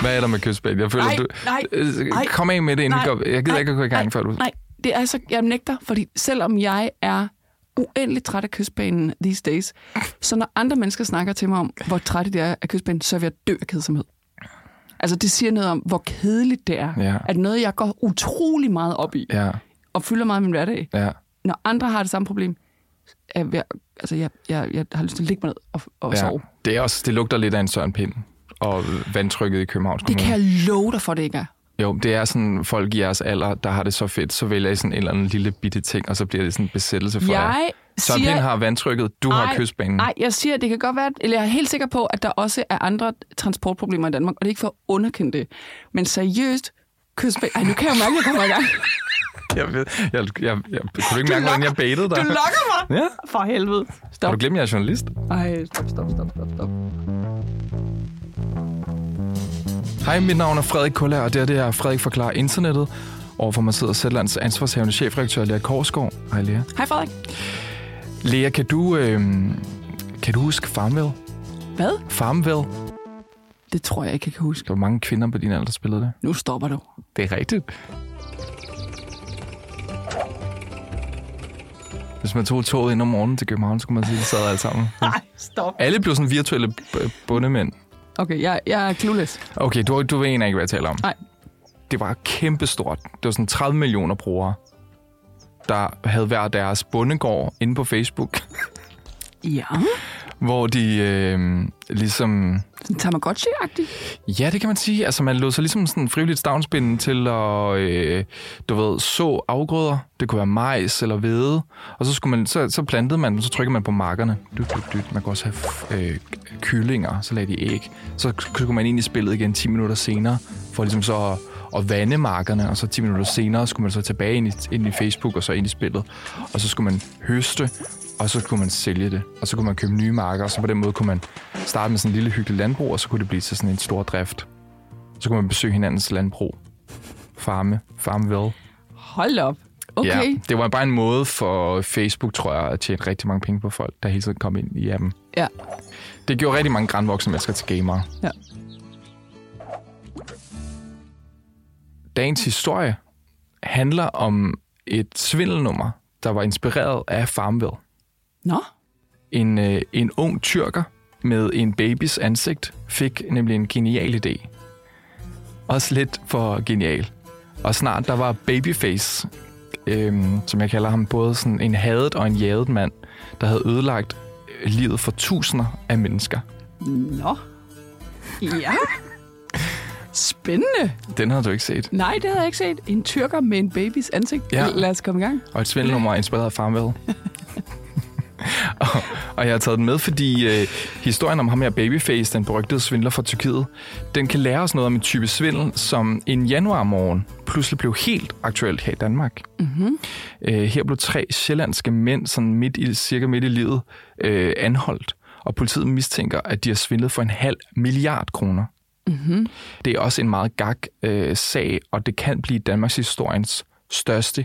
Hvad 0.00 0.16
er 0.16 0.20
der 0.20 0.26
med 0.28 0.40
kystbanen? 0.40 0.80
Jeg 0.80 0.92
føler, 0.92 1.04
Nej, 1.04 1.16
du... 1.16 1.26
nej, 1.44 1.62
Øh, 1.72 2.26
Kom 2.26 2.50
af 2.50 2.62
med 2.62 2.76
det, 2.76 2.82
inden 2.82 2.98
vi 3.00 3.04
nej, 3.06 3.14
går... 3.14 3.28
Jeg 3.28 3.44
gider 3.44 3.52
nej, 3.52 3.58
ikke 3.58 3.70
at 3.70 3.76
gå 3.76 3.82
i 3.84 3.88
gang, 3.88 4.04
nej, 4.04 4.10
før 4.10 4.22
du... 4.22 4.30
Nej, 4.32 4.50
det 4.84 4.94
er 4.96 5.04
så, 5.04 5.18
jeg 5.30 5.42
nægter, 5.42 5.76
fordi 5.82 6.06
selvom 6.16 6.58
jeg 6.58 6.90
er 7.02 7.28
uendelig 7.76 8.24
træt 8.24 8.44
af 8.44 8.50
kystbanen 8.50 9.14
these 9.22 9.42
days, 9.42 9.72
så 10.20 10.36
når 10.36 10.50
andre 10.56 10.76
mennesker 10.76 11.04
snakker 11.04 11.32
til 11.32 11.48
mig 11.48 11.58
om, 11.58 11.72
hvor 11.86 11.98
træt 11.98 12.32
de 12.32 12.40
er 12.40 12.54
af 12.62 12.68
kystbanen, 12.68 13.00
så 13.00 13.18
vil 13.18 13.24
jeg 13.24 13.32
dø 13.46 13.56
af 13.60 13.66
kedsomhed. 13.66 14.04
Altså, 15.00 15.16
det 15.16 15.30
siger 15.30 15.52
noget 15.52 15.68
om, 15.70 15.78
hvor 15.78 16.02
kedeligt 16.06 16.66
det 16.66 16.78
er. 16.80 16.92
Ja. 16.98 17.16
At 17.28 17.36
noget, 17.36 17.60
jeg 17.62 17.74
går 17.74 17.98
utrolig 18.02 18.70
meget 18.72 18.96
op 18.96 19.14
i, 19.14 19.26
Ja, 19.32 19.50
og 19.92 20.02
fylder 20.02 20.24
meget 20.24 20.36
af 20.38 20.42
min 20.42 20.50
hverdag. 20.50 20.88
ja. 20.94 21.10
Når 21.44 21.60
andre 21.64 21.90
har 21.90 22.02
det 22.02 22.10
samme 22.10 22.26
problem, 22.26 22.56
er 23.34 23.44
jeg, 23.52 23.64
altså, 24.00 24.14
jeg, 24.16 24.30
jeg, 24.48 24.68
jeg 24.72 24.86
har 24.92 25.02
lyst 25.02 25.16
til 25.16 25.22
at 25.22 25.28
ligge 25.28 25.40
mig 25.46 25.48
ned 25.48 25.56
og, 25.72 25.80
og 26.00 26.12
ja. 26.12 26.20
sove. 26.20 26.40
Det, 26.64 26.76
er 26.76 26.80
også, 26.80 27.02
det 27.06 27.14
lugter 27.14 27.36
lidt 27.36 27.54
af 27.54 27.60
en 27.60 27.68
Søren 27.68 27.92
Pind 27.92 28.12
og 28.64 28.84
vandtrykket 29.14 29.60
i 29.60 29.64
Københavns 29.64 30.02
Det 30.02 30.06
Kommune. 30.06 30.22
kan 30.22 30.30
jeg 30.40 30.66
love 30.68 30.92
dig 30.92 31.02
for, 31.02 31.14
det 31.14 31.22
ikke 31.22 31.38
er. 31.38 31.44
Jo, 31.82 31.92
det 31.92 32.14
er 32.14 32.24
sådan 32.24 32.64
folk 32.64 32.94
i 32.94 33.00
jeres 33.00 33.20
alder, 33.20 33.54
der 33.54 33.70
har 33.70 33.82
det 33.82 33.94
så 33.94 34.06
fedt, 34.06 34.32
så 34.32 34.46
vælger 34.46 34.70
I 34.70 34.76
sådan 34.76 34.92
en 34.92 34.96
eller 34.98 35.10
anden 35.10 35.26
lille 35.26 35.50
bitte 35.50 35.80
ting, 35.80 36.08
og 36.08 36.16
så 36.16 36.26
bliver 36.26 36.44
det 36.44 36.52
sådan 36.52 36.66
en 36.66 36.70
besættelse 36.72 37.20
for 37.20 37.32
jer. 37.32 37.40
Jeg 37.42 37.70
Søren 37.98 38.20
siger, 38.20 38.32
Pind 38.32 38.40
har 38.42 38.56
vandtrykket, 38.56 39.10
du 39.22 39.30
har 39.30 39.46
Ej, 39.46 39.56
kystbanen. 39.56 39.96
Nej, 39.96 40.12
jeg 40.16 40.32
siger, 40.32 40.56
det 40.56 40.68
kan 40.68 40.78
godt 40.78 40.96
være, 40.96 41.10
eller 41.20 41.36
jeg 41.36 41.44
er 41.44 41.48
helt 41.50 41.68
sikker 41.70 41.86
på, 41.86 42.04
at 42.04 42.22
der 42.22 42.28
også 42.30 42.64
er 42.70 42.78
andre 42.80 43.12
transportproblemer 43.36 44.08
i 44.08 44.10
Danmark, 44.10 44.34
og 44.34 44.38
det 44.40 44.46
er 44.46 44.50
ikke 44.50 44.60
for 44.60 44.68
at 44.68 44.74
underkende 44.88 45.38
det. 45.38 45.48
Men 45.92 46.04
seriøst, 46.04 46.72
kystbanen... 47.16 47.52
Ej, 47.54 47.62
nu 47.64 47.72
kan 47.74 47.88
jeg 47.88 47.94
jo 47.94 47.98
mærke, 48.04 48.12
at 48.12 48.16
jeg 48.16 48.24
kommer 48.24 48.44
i 48.44 48.48
gang. 48.48 48.64
Jeg, 49.56 49.72
ved, 49.72 49.84
jeg, 50.12 50.12
jeg, 50.40 50.58
jeg, 50.70 50.80
kunne 50.80 51.04
du 51.12 51.16
ikke 51.18 51.30
mærke, 51.32 51.42
hvordan 51.44 51.62
jeg 51.62 51.74
baitede 51.76 52.08
dig? 52.08 52.16
Du 52.16 52.22
lokker 52.22 52.88
mig! 52.88 52.98
Ja. 52.98 53.06
For 53.28 53.42
helvede. 53.44 53.84
Har 54.02 54.08
Stop. 54.12 54.32
du 54.32 54.38
glemt, 54.38 54.56
at 54.56 54.56
jeg 54.56 54.62
er 54.62 54.78
journalist? 54.78 55.04
Ej, 55.30 55.64
stop, 55.64 55.88
stop, 55.88 56.10
stop, 56.10 56.30
stop, 56.30 56.48
stop. 56.54 56.68
Hej, 60.04 60.20
mit 60.20 60.36
navn 60.36 60.58
er 60.58 60.62
Frederik 60.62 60.92
Kuller, 60.92 61.20
og 61.20 61.34
det 61.34 61.42
er 61.42 61.46
det 61.46 61.58
er 61.58 61.70
Frederik 61.70 62.00
Forklarer 62.00 62.30
Internettet. 62.30 62.88
Overfor 63.38 63.62
mig 63.62 63.74
sidder 63.74 63.92
Sætlands 63.92 64.36
ansvarshavende 64.36 64.92
chefredaktør 64.92 65.44
Lea 65.44 65.58
Korsgaard. 65.58 66.12
Hej 66.32 66.42
Lea. 66.42 66.60
Hej 66.76 66.86
Frederik. 66.86 67.10
Lea, 68.22 68.50
kan 68.50 68.66
du, 68.66 68.96
øh, 68.96 69.20
kan 70.22 70.34
du 70.34 70.40
huske 70.40 70.68
Farmville? 70.68 71.10
Hvad? 71.76 71.98
Farmville? 72.08 72.64
Det 73.72 73.82
tror 73.82 74.04
jeg 74.04 74.12
ikke, 74.14 74.24
jeg 74.28 74.34
kan 74.34 74.42
huske. 74.42 74.66
Der 74.66 74.72
var 74.74 74.78
mange 74.78 75.00
kvinder 75.00 75.30
på 75.30 75.38
din 75.38 75.52
alder, 75.52 75.64
der 75.64 75.72
spillede 75.72 76.00
det. 76.00 76.12
Nu 76.22 76.32
stopper 76.32 76.68
du. 76.68 76.78
Det 77.16 77.32
er 77.32 77.36
rigtigt. 77.36 77.64
Hvis 82.20 82.34
man 82.34 82.44
tog 82.44 82.64
toget 82.64 82.92
ind 82.92 83.02
om 83.02 83.08
morgenen 83.08 83.36
til 83.36 83.46
København, 83.46 83.80
så 83.80 83.86
kunne 83.86 83.94
man 83.94 84.04
sige, 84.04 84.16
at 84.16 84.20
de 84.20 84.24
sad 84.26 84.46
alle 84.46 84.58
sammen. 84.58 84.88
Nej, 85.00 85.20
stop. 85.36 85.74
Alle 85.78 86.00
blev 86.00 86.14
sådan 86.14 86.30
virtuelle 86.30 86.74
bundemænd. 87.26 87.72
Okay, 88.18 88.42
jeg, 88.42 88.60
jeg 88.66 88.88
er 88.88 88.92
clueless. 88.92 89.40
Okay, 89.56 89.82
du, 89.86 90.02
du 90.02 90.18
ved 90.18 90.26
egentlig 90.26 90.46
ikke, 90.46 90.56
hvad 90.56 90.62
jeg 90.62 90.68
taler 90.70 90.88
om. 90.88 90.98
Nej. 91.02 91.14
Det 91.90 92.00
var 92.00 92.16
kæmpestort. 92.24 92.98
Det 93.02 93.24
var 93.24 93.30
sådan 93.30 93.46
30 93.46 93.78
millioner 93.78 94.14
brugere, 94.14 94.54
der 95.68 95.88
havde 96.04 96.26
hver 96.26 96.48
deres 96.48 96.84
bundegård 96.84 97.54
inde 97.60 97.74
på 97.74 97.84
Facebook, 97.84 98.38
Ja. 99.44 99.64
hvor 100.38 100.66
de 100.66 100.96
øh, 100.96 101.68
ligesom... 101.90 102.60
Tamagotchi-agtigt. 102.98 104.18
Ja, 104.40 104.50
det 104.50 104.60
kan 104.60 104.68
man 104.68 104.76
sige. 104.76 105.04
Altså, 105.04 105.22
man 105.22 105.36
lod 105.36 105.52
sig 105.52 105.62
ligesom 105.62 105.86
sådan 105.86 106.08
frivilligt 106.08 106.38
stavnsbinde 106.38 106.96
til 106.96 107.28
at, 107.28 107.76
øh, 107.76 108.24
du 108.68 108.74
ved, 108.74 109.00
så 109.00 109.40
afgrøder. 109.48 109.98
Det 110.20 110.28
kunne 110.28 110.36
være 110.36 110.46
majs 110.46 111.02
eller 111.02 111.16
hvede. 111.16 111.62
Og 111.98 112.06
så, 112.06 112.14
skulle 112.14 112.36
man, 112.36 112.46
så, 112.46 112.70
så 112.70 112.82
plantede 112.82 113.18
man, 113.18 113.42
så 113.42 113.50
trykker 113.50 113.72
man 113.72 113.82
på 113.82 113.90
markerne. 113.90 114.36
Dyt, 114.58 114.74
dyt, 114.76 114.92
dyt. 114.92 115.12
Man 115.12 115.22
kunne 115.22 115.32
også 115.32 115.44
have 115.90 116.04
øh, 116.10 116.16
kyllinger, 116.60 117.20
så 117.20 117.34
lagde 117.34 117.52
de 117.52 117.72
æg. 117.72 117.90
Så, 118.16 118.32
så 118.38 118.64
kunne 118.66 118.74
man 118.74 118.86
ind 118.86 118.98
i 118.98 119.02
spillet 119.02 119.34
igen 119.34 119.52
10 119.52 119.68
minutter 119.68 119.94
senere, 119.94 120.38
for 120.72 120.82
ligesom 120.84 121.02
så 121.02 121.16
at, 121.16 121.38
at 121.76 121.88
vande 121.88 122.18
markerne. 122.18 122.70
Og 122.70 122.76
så 122.76 122.86
10 122.86 123.00
minutter 123.00 123.24
senere 123.24 123.66
skulle 123.66 123.84
man 123.84 123.90
så 123.90 124.02
tilbage 124.02 124.34
ind 124.34 124.48
i, 124.48 124.52
ind 124.72 124.86
i 124.86 124.90
Facebook 124.90 125.36
og 125.36 125.42
så 125.42 125.52
ind 125.52 125.66
i 125.66 125.70
spillet. 125.70 126.04
Og 126.52 126.60
så 126.60 126.68
skulle 126.68 126.90
man 126.90 127.02
høste, 127.26 127.70
og 128.20 128.30
så 128.30 128.44
kunne 128.44 128.60
man 128.60 128.70
sælge 128.70 129.10
det. 129.10 129.22
Og 129.40 129.48
så 129.48 129.56
kunne 129.56 129.66
man 129.66 129.76
købe 129.76 129.92
nye 129.92 130.12
marker, 130.12 130.44
og 130.44 130.50
så 130.50 130.60
på 130.60 130.66
den 130.66 130.76
måde 130.76 130.92
kunne 130.92 131.06
man 131.06 131.20
starte 131.66 131.90
med 131.90 131.98
sådan 131.98 132.10
en 132.10 132.14
lille 132.14 132.30
hyggelig 132.30 132.58
landbrug, 132.58 132.92
og 132.92 133.00
så 133.00 133.08
kunne 133.08 133.18
det 133.18 133.28
blive 133.28 133.40
til 133.40 133.56
sådan 133.56 133.70
en 133.70 133.78
stor 133.78 134.02
drift. 134.02 134.48
Så 135.20 135.28
kunne 135.28 135.36
man 135.36 135.48
besøge 135.48 135.72
hinandens 135.72 136.10
landbrug. 136.10 136.58
Farme. 137.38 137.80
Farmville. 137.98 138.52
Hold 138.94 139.38
op. 139.38 139.56
Okay. 139.96 140.08
Ja, 140.08 140.38
det 140.48 140.58
var 140.58 140.68
bare 140.68 140.82
en 140.82 140.90
måde 140.90 141.24
for 141.24 141.80
Facebook, 141.80 142.32
tror 142.32 142.54
jeg, 142.54 142.62
at 142.62 142.80
tjene 142.80 143.02
rigtig 143.06 143.28
mange 143.28 143.40
penge 143.40 143.60
på 143.60 143.70
folk, 143.70 143.94
der 144.02 144.08
hele 144.08 144.22
tiden 144.22 144.38
kom 144.38 144.56
ind 144.56 144.76
i 144.76 144.88
appen. 144.88 145.12
Ja. 145.36 145.46
Det 146.28 146.38
gjorde 146.38 146.56
rigtig 146.56 146.72
mange 146.72 146.86
grænvoksne 146.86 147.30
mennesker 147.30 147.52
til 147.52 147.66
gamere. 147.66 148.02
Ja. 148.22 148.30
Dagens 152.16 152.44
historie 152.44 152.96
handler 153.62 154.04
om 154.04 154.54
et 154.86 155.08
svindelnummer, 155.16 155.90
der 156.22 156.30
var 156.30 156.42
inspireret 156.42 157.02
af 157.08 157.28
Farmville. 157.28 157.76
Nå, 158.44 158.62
En, 159.32 159.58
øh, 159.58 159.82
en 159.92 160.10
ung 160.16 160.42
tyrker 160.42 160.82
med 161.22 161.50
en 161.52 161.72
babys 161.72 162.18
ansigt 162.18 162.74
fik 162.88 163.22
nemlig 163.30 163.54
en 163.54 163.68
genial 163.68 164.26
idé. 164.26 164.46
Også 165.68 165.94
lidt 165.94 166.20
for 166.26 166.62
genial. 166.66 167.10
Og 167.64 167.74
snart 167.74 168.06
der 168.06 168.12
var 168.16 168.32
Babyface, 168.46 169.28
øhm, 169.86 170.40
som 170.46 170.60
jeg 170.60 170.70
kalder 170.70 170.90
ham, 170.90 171.06
både 171.06 171.34
sådan 171.34 171.60
en 171.60 171.74
hadet 171.74 172.14
og 172.14 172.26
en 172.26 172.34
jaget 172.36 172.68
mand, 172.68 172.92
der 173.40 173.46
havde 173.46 173.62
ødelagt 173.66 174.16
øh, 174.62 174.70
livet 174.70 175.00
for 175.00 175.10
tusinder 175.10 175.78
af 175.88 175.98
mennesker. 175.98 176.40
Nå. 176.80 177.36
Ja. 178.42 178.72
Spændende. 180.12 180.92
Den 181.16 181.30
havde 181.30 181.42
du 181.44 181.50
ikke 181.50 181.64
set. 181.64 181.88
Nej, 181.92 182.14
det 182.14 182.24
havde 182.24 182.38
jeg 182.38 182.46
ikke 182.46 182.58
set. 182.58 182.80
En 182.86 183.02
tyrker 183.02 183.40
med 183.40 183.58
en 183.58 183.70
babys 183.70 184.10
ansigt. 184.10 184.42
Ja. 184.52 184.66
Lad 184.74 184.90
os 184.90 185.00
komme 185.00 185.20
i 185.20 185.24
gang. 185.24 185.42
Og 185.54 185.60
et 185.60 185.66
svindelnummer 185.68 186.10
er 186.12 186.14
inspireret 186.14 186.44
af 186.44 186.52
Farmville. 186.52 186.92
og, 189.36 189.44
jeg 189.44 189.52
har 189.52 189.58
taget 189.58 189.78
den 189.78 189.86
med, 189.86 189.98
fordi 189.98 190.46
øh, 190.46 190.66
historien 191.02 191.40
om 191.40 191.48
ham 191.48 191.62
her 191.62 191.70
Babyface, 191.70 192.32
den 192.32 192.44
berygtede 192.44 192.80
svindler 192.80 193.10
fra 193.10 193.22
Tyrkiet, 193.22 193.66
den 194.14 194.26
kan 194.26 194.40
lære 194.40 194.60
os 194.60 194.74
noget 194.74 194.86
om 194.86 194.94
en 194.94 195.00
type 195.00 195.26
svindel, 195.26 195.72
som 195.78 196.22
en 196.26 196.46
januarmorgen 196.46 197.26
pludselig 197.46 197.78
blev 197.78 197.94
helt 198.06 198.34
aktuelt 198.42 198.80
her 198.80 198.92
i 198.92 198.96
Danmark. 198.96 199.42
Mm-hmm. 199.58 199.98
Øh, 200.48 200.62
her 200.62 200.84
blev 200.84 200.96
tre 200.96 201.26
sjællandske 201.30 201.90
mænd, 201.90 202.26
sådan 202.26 202.54
midt 202.54 202.76
i, 202.76 202.94
cirka 202.94 203.26
midt 203.26 203.44
i 203.44 203.48
livet, 203.48 203.80
øh, 204.20 204.52
anholdt. 204.56 205.16
Og 205.44 205.54
politiet 205.54 205.86
mistænker, 205.86 206.40
at 206.44 206.64
de 206.64 206.70
har 206.70 206.74
svindlet 206.74 207.12
for 207.12 207.22
en 207.22 207.30
halv 207.30 207.56
milliard 207.76 208.32
kroner. 208.32 208.64
Mm-hmm. 209.06 209.46
Det 209.84 209.92
er 209.92 210.00
også 210.00 210.20
en 210.20 210.30
meget 210.30 210.56
gag 210.56 210.74
øh, 211.02 211.36
sag, 211.36 211.80
og 211.90 212.06
det 212.06 212.16
kan 212.16 212.42
blive 212.42 212.58
Danmarks 212.58 212.96
historiens 212.96 213.64
største 213.90 214.44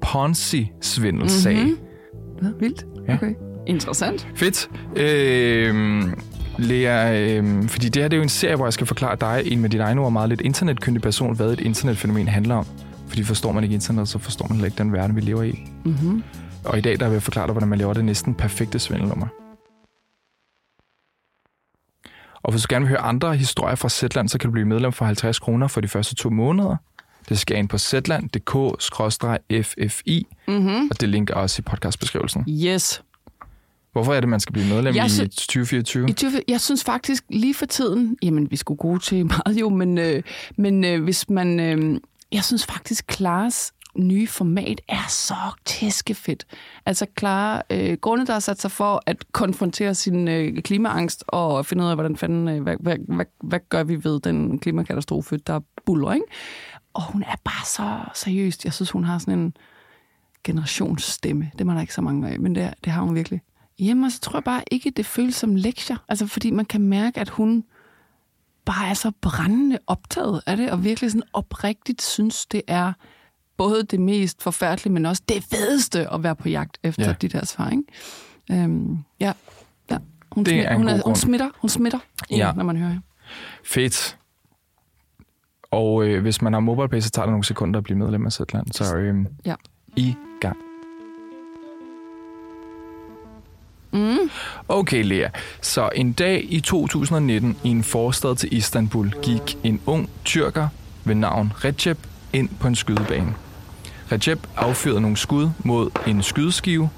Ponzi-svindelsag. 0.00 1.56
Mm-hmm. 1.56 2.60
Vildt. 2.60 2.84
Ja. 3.08 3.49
Interessant. 3.70 4.28
Fedt. 4.34 4.70
Øh, 4.96 6.02
Lea, 6.58 7.20
øh, 7.20 7.68
fordi 7.68 7.88
det 7.88 8.02
her 8.02 8.08
det 8.08 8.16
er 8.16 8.18
jo 8.18 8.22
en 8.22 8.28
serie, 8.28 8.56
hvor 8.56 8.66
jeg 8.66 8.72
skal 8.72 8.86
forklare 8.86 9.16
dig, 9.20 9.42
en 9.52 9.60
med 9.60 9.70
din 9.70 9.80
egne 9.80 10.00
ord, 10.00 10.12
meget 10.12 10.28
lidt 10.28 10.40
internetkyndig 10.40 11.02
person, 11.02 11.36
hvad 11.36 11.52
et 11.52 11.60
internetfænomen 11.60 12.28
handler 12.28 12.54
om. 12.54 12.66
Fordi 13.08 13.24
forstår 13.24 13.52
man 13.52 13.64
ikke 13.64 13.74
internet, 13.74 14.08
så 14.08 14.18
forstår 14.18 14.46
man 14.48 14.56
heller 14.56 14.66
ikke 14.66 14.78
den 14.78 14.92
verden, 14.92 15.16
vi 15.16 15.20
lever 15.20 15.42
i. 15.42 15.58
Mm-hmm. 15.84 16.22
Og 16.64 16.78
i 16.78 16.80
dag 16.80 17.00
der 17.00 17.06
vil 17.06 17.12
jeg 17.12 17.22
forklare 17.22 17.46
dig, 17.46 17.52
hvordan 17.52 17.68
man 17.68 17.78
laver 17.78 17.94
det 17.94 18.04
næsten 18.04 18.34
perfekte 18.34 18.78
svindelnummer. 18.78 19.26
Og 22.42 22.50
hvis 22.52 22.62
du 22.62 22.66
gerne 22.70 22.82
vil 22.84 22.88
høre 22.88 23.00
andre 23.00 23.36
historier 23.36 23.74
fra 23.74 23.88
Zetland, 23.88 24.28
så 24.28 24.38
kan 24.38 24.48
du 24.48 24.52
blive 24.52 24.66
medlem 24.66 24.92
for 24.92 25.04
50 25.04 25.38
kroner 25.38 25.68
for 25.68 25.80
de 25.80 25.88
første 25.88 26.14
to 26.14 26.30
måneder. 26.30 26.76
Det 27.28 27.38
skal 27.38 27.56
ind 27.56 27.68
på 27.68 27.78
zetland.dk-ffi, 27.78 30.26
Mm-hmm. 30.48 30.88
og 30.90 31.00
det 31.00 31.08
linker 31.08 31.34
også 31.34 31.60
i 31.60 31.62
podcastbeskrivelsen. 31.62 32.44
Yes. 32.48 33.02
Hvorfor 33.92 34.14
er 34.14 34.20
det, 34.20 34.28
man 34.28 34.40
skal 34.40 34.52
blive 34.52 34.66
medlem 34.68 34.94
Jeg 34.94 35.06
i 35.06 35.08
sy- 35.08 35.20
2024? 35.20 36.08
I 36.10 36.12
20, 36.12 36.30
jeg 36.48 36.60
synes 36.60 36.84
faktisk 36.84 37.24
lige 37.30 37.54
for 37.54 37.66
tiden, 37.66 38.16
jamen 38.22 38.50
vi 38.50 38.56
skulle 38.56 38.78
gode 38.78 38.98
til 38.98 39.26
meget 39.26 39.60
jo, 39.60 39.68
men, 39.68 39.98
øh, 39.98 40.22
men 40.58 40.84
øh, 40.84 41.02
hvis 41.04 41.28
man, 41.30 41.60
øh, 41.60 42.00
jeg 42.32 42.44
synes 42.44 42.66
faktisk 42.66 43.06
Klares 43.06 43.72
nye 43.96 44.26
format 44.26 44.80
er 44.88 45.06
så 45.08 45.34
tæskefedt. 45.64 46.46
Altså 46.86 47.06
Clara, 47.18 47.62
øh, 47.70 47.96
grunde 48.00 48.26
der 48.26 48.32
har 48.32 48.40
sat 48.40 48.60
sig 48.60 48.70
for 48.70 49.02
at 49.06 49.32
konfrontere 49.32 49.94
sin 49.94 50.28
øh, 50.28 50.62
klimaangst 50.62 51.24
og 51.28 51.66
finde 51.66 51.84
ud 51.84 51.88
af, 51.88 51.96
hvordan 51.96 52.16
fanden, 52.16 52.48
øh, 52.48 52.62
hvad, 52.62 52.76
hvad, 52.80 52.96
hvad, 53.08 53.24
hvad 53.44 53.58
gør 53.68 53.84
vi 53.84 54.04
ved 54.04 54.20
den 54.20 54.58
klimakatastrofe, 54.58 55.36
der 55.36 55.60
buller, 55.86 56.12
ikke? 56.12 56.26
Og 56.94 57.02
hun 57.12 57.22
er 57.22 57.34
bare 57.44 57.66
så 57.66 58.10
seriøst. 58.14 58.64
Jeg 58.64 58.72
synes, 58.72 58.90
hun 58.90 59.04
har 59.04 59.18
sådan 59.18 59.38
en 59.38 59.54
generationsstemme. 60.44 61.50
Det 61.58 61.68
er 61.68 61.74
der 61.74 61.80
ikke 61.80 61.94
så 61.94 62.00
mange 62.02 62.28
af, 62.28 62.40
men 62.40 62.54
det, 62.54 62.74
det 62.84 62.92
har 62.92 63.02
hun 63.02 63.14
virkelig. 63.14 63.40
Jamen, 63.80 64.04
og 64.04 64.12
så 64.12 64.20
tror 64.20 64.36
jeg 64.38 64.44
bare 64.44 64.62
ikke, 64.70 64.90
det 64.90 65.06
føles 65.06 65.34
som 65.34 65.56
lektier. 65.56 65.96
Altså, 66.08 66.26
fordi 66.26 66.50
man 66.50 66.64
kan 66.64 66.80
mærke, 66.80 67.20
at 67.20 67.28
hun 67.28 67.64
bare 68.64 68.88
er 68.88 68.94
så 68.94 69.12
brændende 69.20 69.78
optaget 69.86 70.42
af 70.46 70.56
det, 70.56 70.70
og 70.70 70.84
virkelig 70.84 71.10
sådan 71.10 71.28
oprigtigt 71.32 72.02
synes, 72.02 72.46
det 72.46 72.62
er 72.66 72.92
både 73.56 73.82
det 73.82 74.00
mest 74.00 74.42
forfærdelige, 74.42 74.92
men 74.92 75.06
også 75.06 75.22
det 75.28 75.44
fedeste 75.44 76.12
at 76.12 76.22
være 76.22 76.36
på 76.36 76.48
jagt 76.48 76.78
efter 76.82 77.06
Ja. 77.06 77.12
de 77.12 77.28
der 77.28 77.44
svar, 77.46 77.70
ikke? 77.70 77.82
Øhm, 78.64 78.98
ja, 79.20 79.32
ja. 79.90 79.98
Hun, 80.32 80.44
Det 80.44 80.50
smitter, 80.52 80.68
er 80.70 80.76
hun, 80.76 80.86
god 80.86 81.02
hun 81.04 81.16
smitter, 81.16 81.48
hun 81.60 81.68
smitter, 81.70 81.98
Ja. 82.30 82.36
ja. 82.36 82.52
når 82.52 82.64
man 82.64 82.76
hører 82.76 82.88
hende. 82.88 83.02
Fedt. 83.64 84.18
Og 85.70 86.04
øh, 86.06 86.22
hvis 86.22 86.42
man 86.42 86.52
har 86.52 86.60
MobilePay, 86.60 87.00
så 87.00 87.10
tager 87.10 87.26
det 87.26 87.32
nogle 87.32 87.44
sekunder 87.44 87.78
at 87.78 87.84
blive 87.84 87.98
medlem 87.98 88.26
af 88.26 88.32
Zetland. 88.32 88.66
Så 88.72 88.96
øh, 88.96 89.14
Ja. 89.46 89.54
i 89.96 90.14
Mm. 93.92 94.30
Okay, 94.68 95.04
Lea. 95.04 95.28
Så 95.60 95.90
en 95.94 96.12
dag 96.12 96.44
i 96.48 96.60
2019 96.60 97.56
i 97.64 97.68
en 97.68 97.84
forstad 97.84 98.36
til 98.36 98.54
Istanbul 98.56 99.14
gik 99.22 99.58
en 99.64 99.80
ung 99.86 100.10
tyrker 100.24 100.68
ved 101.04 101.14
navn 101.14 101.52
Recep 101.64 101.98
ind 102.32 102.48
på 102.60 102.68
en 102.68 102.74
skydebane. 102.74 103.34
Recep 104.12 104.46
affyrede 104.56 105.00
nogle 105.00 105.16
skud 105.16 105.50
mod 105.64 105.90
en 106.06 106.22
skydeskive, 106.22 106.90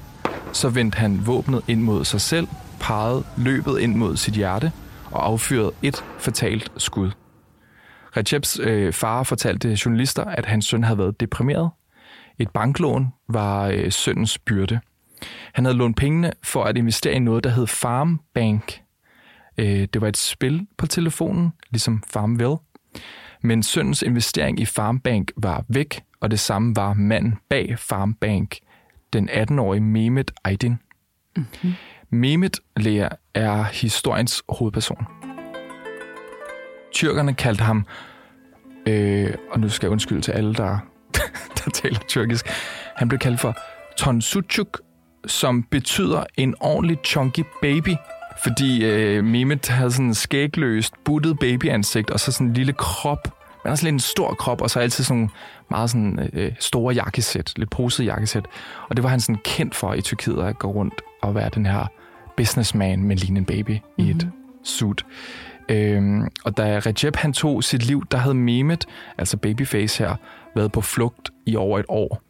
så 0.52 0.68
vendte 0.68 0.98
han 0.98 1.26
våbnet 1.26 1.62
ind 1.68 1.80
mod 1.82 2.04
sig 2.04 2.20
selv, 2.20 2.48
pegede 2.80 3.24
løbet 3.36 3.80
ind 3.80 3.94
mod 3.94 4.16
sit 4.16 4.34
hjerte 4.34 4.72
og 5.10 5.26
affyrede 5.26 5.72
et 5.82 6.04
fatalt 6.18 6.72
skud. 6.76 7.10
Receps 8.16 8.60
øh, 8.62 8.92
far 8.92 9.22
fortalte 9.22 9.78
journalister, 9.84 10.24
at 10.24 10.46
hans 10.46 10.66
søn 10.66 10.84
havde 10.84 10.98
været 10.98 11.20
deprimeret. 11.20 11.70
Et 12.38 12.50
banklån 12.50 13.06
var 13.28 13.66
øh, 13.66 13.92
sønnens 13.92 14.38
byrde. 14.38 14.80
Han 15.52 15.64
havde 15.64 15.76
lånt 15.76 15.96
pengene 15.96 16.32
for 16.42 16.64
at 16.64 16.76
investere 16.76 17.14
i 17.14 17.18
noget, 17.18 17.44
der 17.44 17.50
hed 17.50 17.66
Farm 17.66 18.20
Bank. 18.34 18.80
Øh, 19.58 19.88
det 19.92 20.00
var 20.00 20.08
et 20.08 20.16
spil 20.16 20.66
på 20.78 20.86
telefonen, 20.86 21.52
ligesom 21.70 22.02
Farmville. 22.10 22.56
Men 23.42 23.62
sønnens 23.62 24.02
investering 24.02 24.60
i 24.60 24.64
Farm 24.64 25.00
Bank 25.00 25.32
var 25.36 25.64
væk, 25.68 26.02
og 26.20 26.30
det 26.30 26.40
samme 26.40 26.76
var 26.76 26.94
manden 26.94 27.38
bag 27.50 27.78
Farm 27.78 28.14
Bank, 28.14 28.58
den 29.12 29.30
18-årige 29.30 29.80
Mehmet 29.80 30.30
Aydin. 30.44 30.78
Mm-hmm. 31.36 31.72
Mehmet 32.10 32.60
Lea 32.76 33.08
er 33.34 33.62
historiens 33.62 34.42
hovedperson. 34.48 35.06
Tyrkerne 36.92 37.34
kaldte 37.34 37.64
ham, 37.64 37.86
øh, 38.86 39.34
og 39.50 39.60
nu 39.60 39.68
skal 39.68 39.86
jeg 39.86 39.92
undskylde 39.92 40.20
til 40.20 40.32
alle, 40.32 40.54
der, 40.54 40.78
der 41.64 41.70
taler 41.70 41.98
tyrkisk, 42.08 42.46
han 42.96 43.08
blev 43.08 43.18
kaldt 43.18 43.40
for 43.40 43.56
Tonsuchuk, 43.96 44.80
som 45.26 45.62
betyder 45.62 46.24
en 46.36 46.54
ordentlig 46.60 46.98
chunky 47.04 47.44
baby, 47.62 47.94
fordi 48.44 48.84
øh, 48.84 49.24
Mehmet 49.24 49.68
havde 49.68 49.92
sådan 49.92 50.06
en 50.06 50.14
skægløst, 50.14 50.94
buttet 51.04 51.38
babyansigt, 51.38 52.10
og 52.10 52.20
så 52.20 52.32
sådan 52.32 52.46
en 52.46 52.54
lille 52.54 52.72
krop, 52.72 53.38
men 53.64 53.70
også 53.70 53.84
lidt 53.84 53.92
en 53.92 54.00
stor 54.00 54.34
krop, 54.34 54.60
og 54.60 54.70
så 54.70 54.80
altid 54.80 55.04
sådan 55.04 55.30
meget 55.70 55.90
sådan, 55.90 56.30
øh, 56.32 56.52
store 56.60 56.94
jakkesæt, 56.94 57.52
lidt 57.56 57.70
posede 57.70 58.06
jakkesæt. 58.06 58.44
Og 58.88 58.96
det 58.96 59.02
var 59.02 59.08
han 59.08 59.20
sådan 59.20 59.40
kendt 59.44 59.74
for 59.74 59.94
i 59.94 60.00
Tyrkiet, 60.00 60.42
at 60.42 60.58
gå 60.58 60.68
rundt 60.68 61.02
og 61.22 61.34
være 61.34 61.50
den 61.54 61.66
her 61.66 61.86
businessman 62.36 63.04
med 63.04 63.16
lignende 63.16 63.46
baby 63.46 63.70
mm-hmm. 63.70 64.04
i 64.04 64.10
et 64.10 64.30
suit. 64.64 65.06
Øhm, 65.68 66.28
og 66.44 66.56
da 66.56 66.78
Recep 66.78 67.16
han 67.16 67.32
tog 67.32 67.64
sit 67.64 67.86
liv, 67.86 68.04
der 68.10 68.18
havde 68.18 68.34
Mehmet, 68.34 68.86
altså 69.18 69.36
babyface 69.36 70.04
her, 70.04 70.16
været 70.54 70.72
på 70.72 70.80
flugt 70.80 71.30
i 71.46 71.56
over 71.56 71.78
et 71.78 71.84
år. 71.88 72.22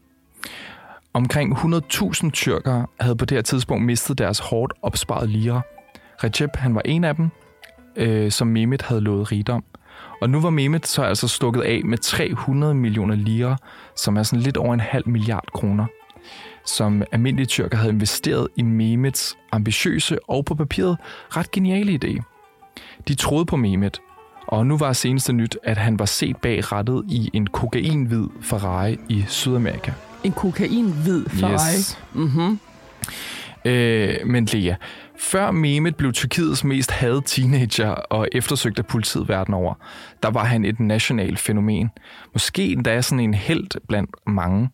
Omkring 1.14 1.56
100.000 1.56 2.30
tyrkere 2.30 2.86
havde 3.00 3.16
på 3.16 3.24
det 3.24 3.36
her 3.36 3.42
tidspunkt 3.42 3.84
mistet 3.84 4.18
deres 4.18 4.38
hårdt 4.38 4.72
opsparede 4.82 5.26
lire. 5.26 5.62
Recep 6.24 6.56
han 6.56 6.74
var 6.74 6.82
en 6.84 7.04
af 7.04 7.16
dem, 7.16 7.28
øh, 7.96 8.30
som 8.30 8.46
Mehmet 8.46 8.82
havde 8.82 9.00
lovet 9.00 9.32
rigdom. 9.32 9.64
Og 10.22 10.30
nu 10.30 10.40
var 10.40 10.50
Mehmet 10.50 10.86
så 10.86 11.02
altså 11.02 11.28
stukket 11.28 11.60
af 11.62 11.80
med 11.84 11.98
300 11.98 12.74
millioner 12.74 13.14
lire, 13.14 13.56
som 13.96 14.16
er 14.16 14.22
sådan 14.22 14.42
lidt 14.42 14.56
over 14.56 14.74
en 14.74 14.80
halv 14.80 15.08
milliard 15.08 15.46
kroner, 15.54 15.86
som 16.66 17.02
almindelige 17.12 17.46
tyrker 17.46 17.76
havde 17.76 17.92
investeret 17.92 18.48
i 18.56 18.62
Mehmets 18.62 19.36
ambitiøse 19.52 20.18
og 20.28 20.44
på 20.44 20.54
papiret 20.54 20.96
ret 21.30 21.50
geniale 21.50 22.00
idé. 22.04 22.22
De 23.08 23.14
troede 23.14 23.46
på 23.46 23.56
Mehmet, 23.56 24.00
og 24.48 24.66
nu 24.66 24.78
var 24.78 24.92
seneste 24.92 25.32
nyt, 25.32 25.58
at 25.64 25.76
han 25.76 25.98
var 25.98 26.04
set 26.04 26.36
bag 26.36 26.72
rettet 26.72 27.04
i 27.08 27.30
en 27.32 27.46
kokainhvid 27.46 28.26
Ferrari 28.40 28.98
i 29.08 29.24
Sydamerika. 29.28 29.92
En 30.24 30.32
kokain-hvid 30.32 31.24
Ferrari. 31.28 31.74
Yes. 31.78 31.98
Mm-hmm. 32.14 32.58
Øh, 33.64 34.14
men 34.26 34.44
Lea, 34.44 34.74
før 35.18 35.50
Mehmet 35.50 35.96
blev 35.96 36.12
Tyrkiets 36.12 36.64
mest 36.64 36.90
hadede 36.90 37.22
teenager 37.26 37.88
og 37.88 38.28
eftersøgt 38.32 38.78
af 38.78 38.86
politiet 38.86 39.28
verden 39.28 39.54
over, 39.54 39.74
der 40.22 40.30
var 40.30 40.44
han 40.44 40.64
et 40.64 40.80
nationalt 40.80 41.38
fænomen. 41.38 41.90
Måske 42.32 42.72
endda 42.72 43.02
sådan 43.02 43.20
en 43.20 43.34
held 43.34 43.80
blandt 43.88 44.10
mange. 44.26 44.68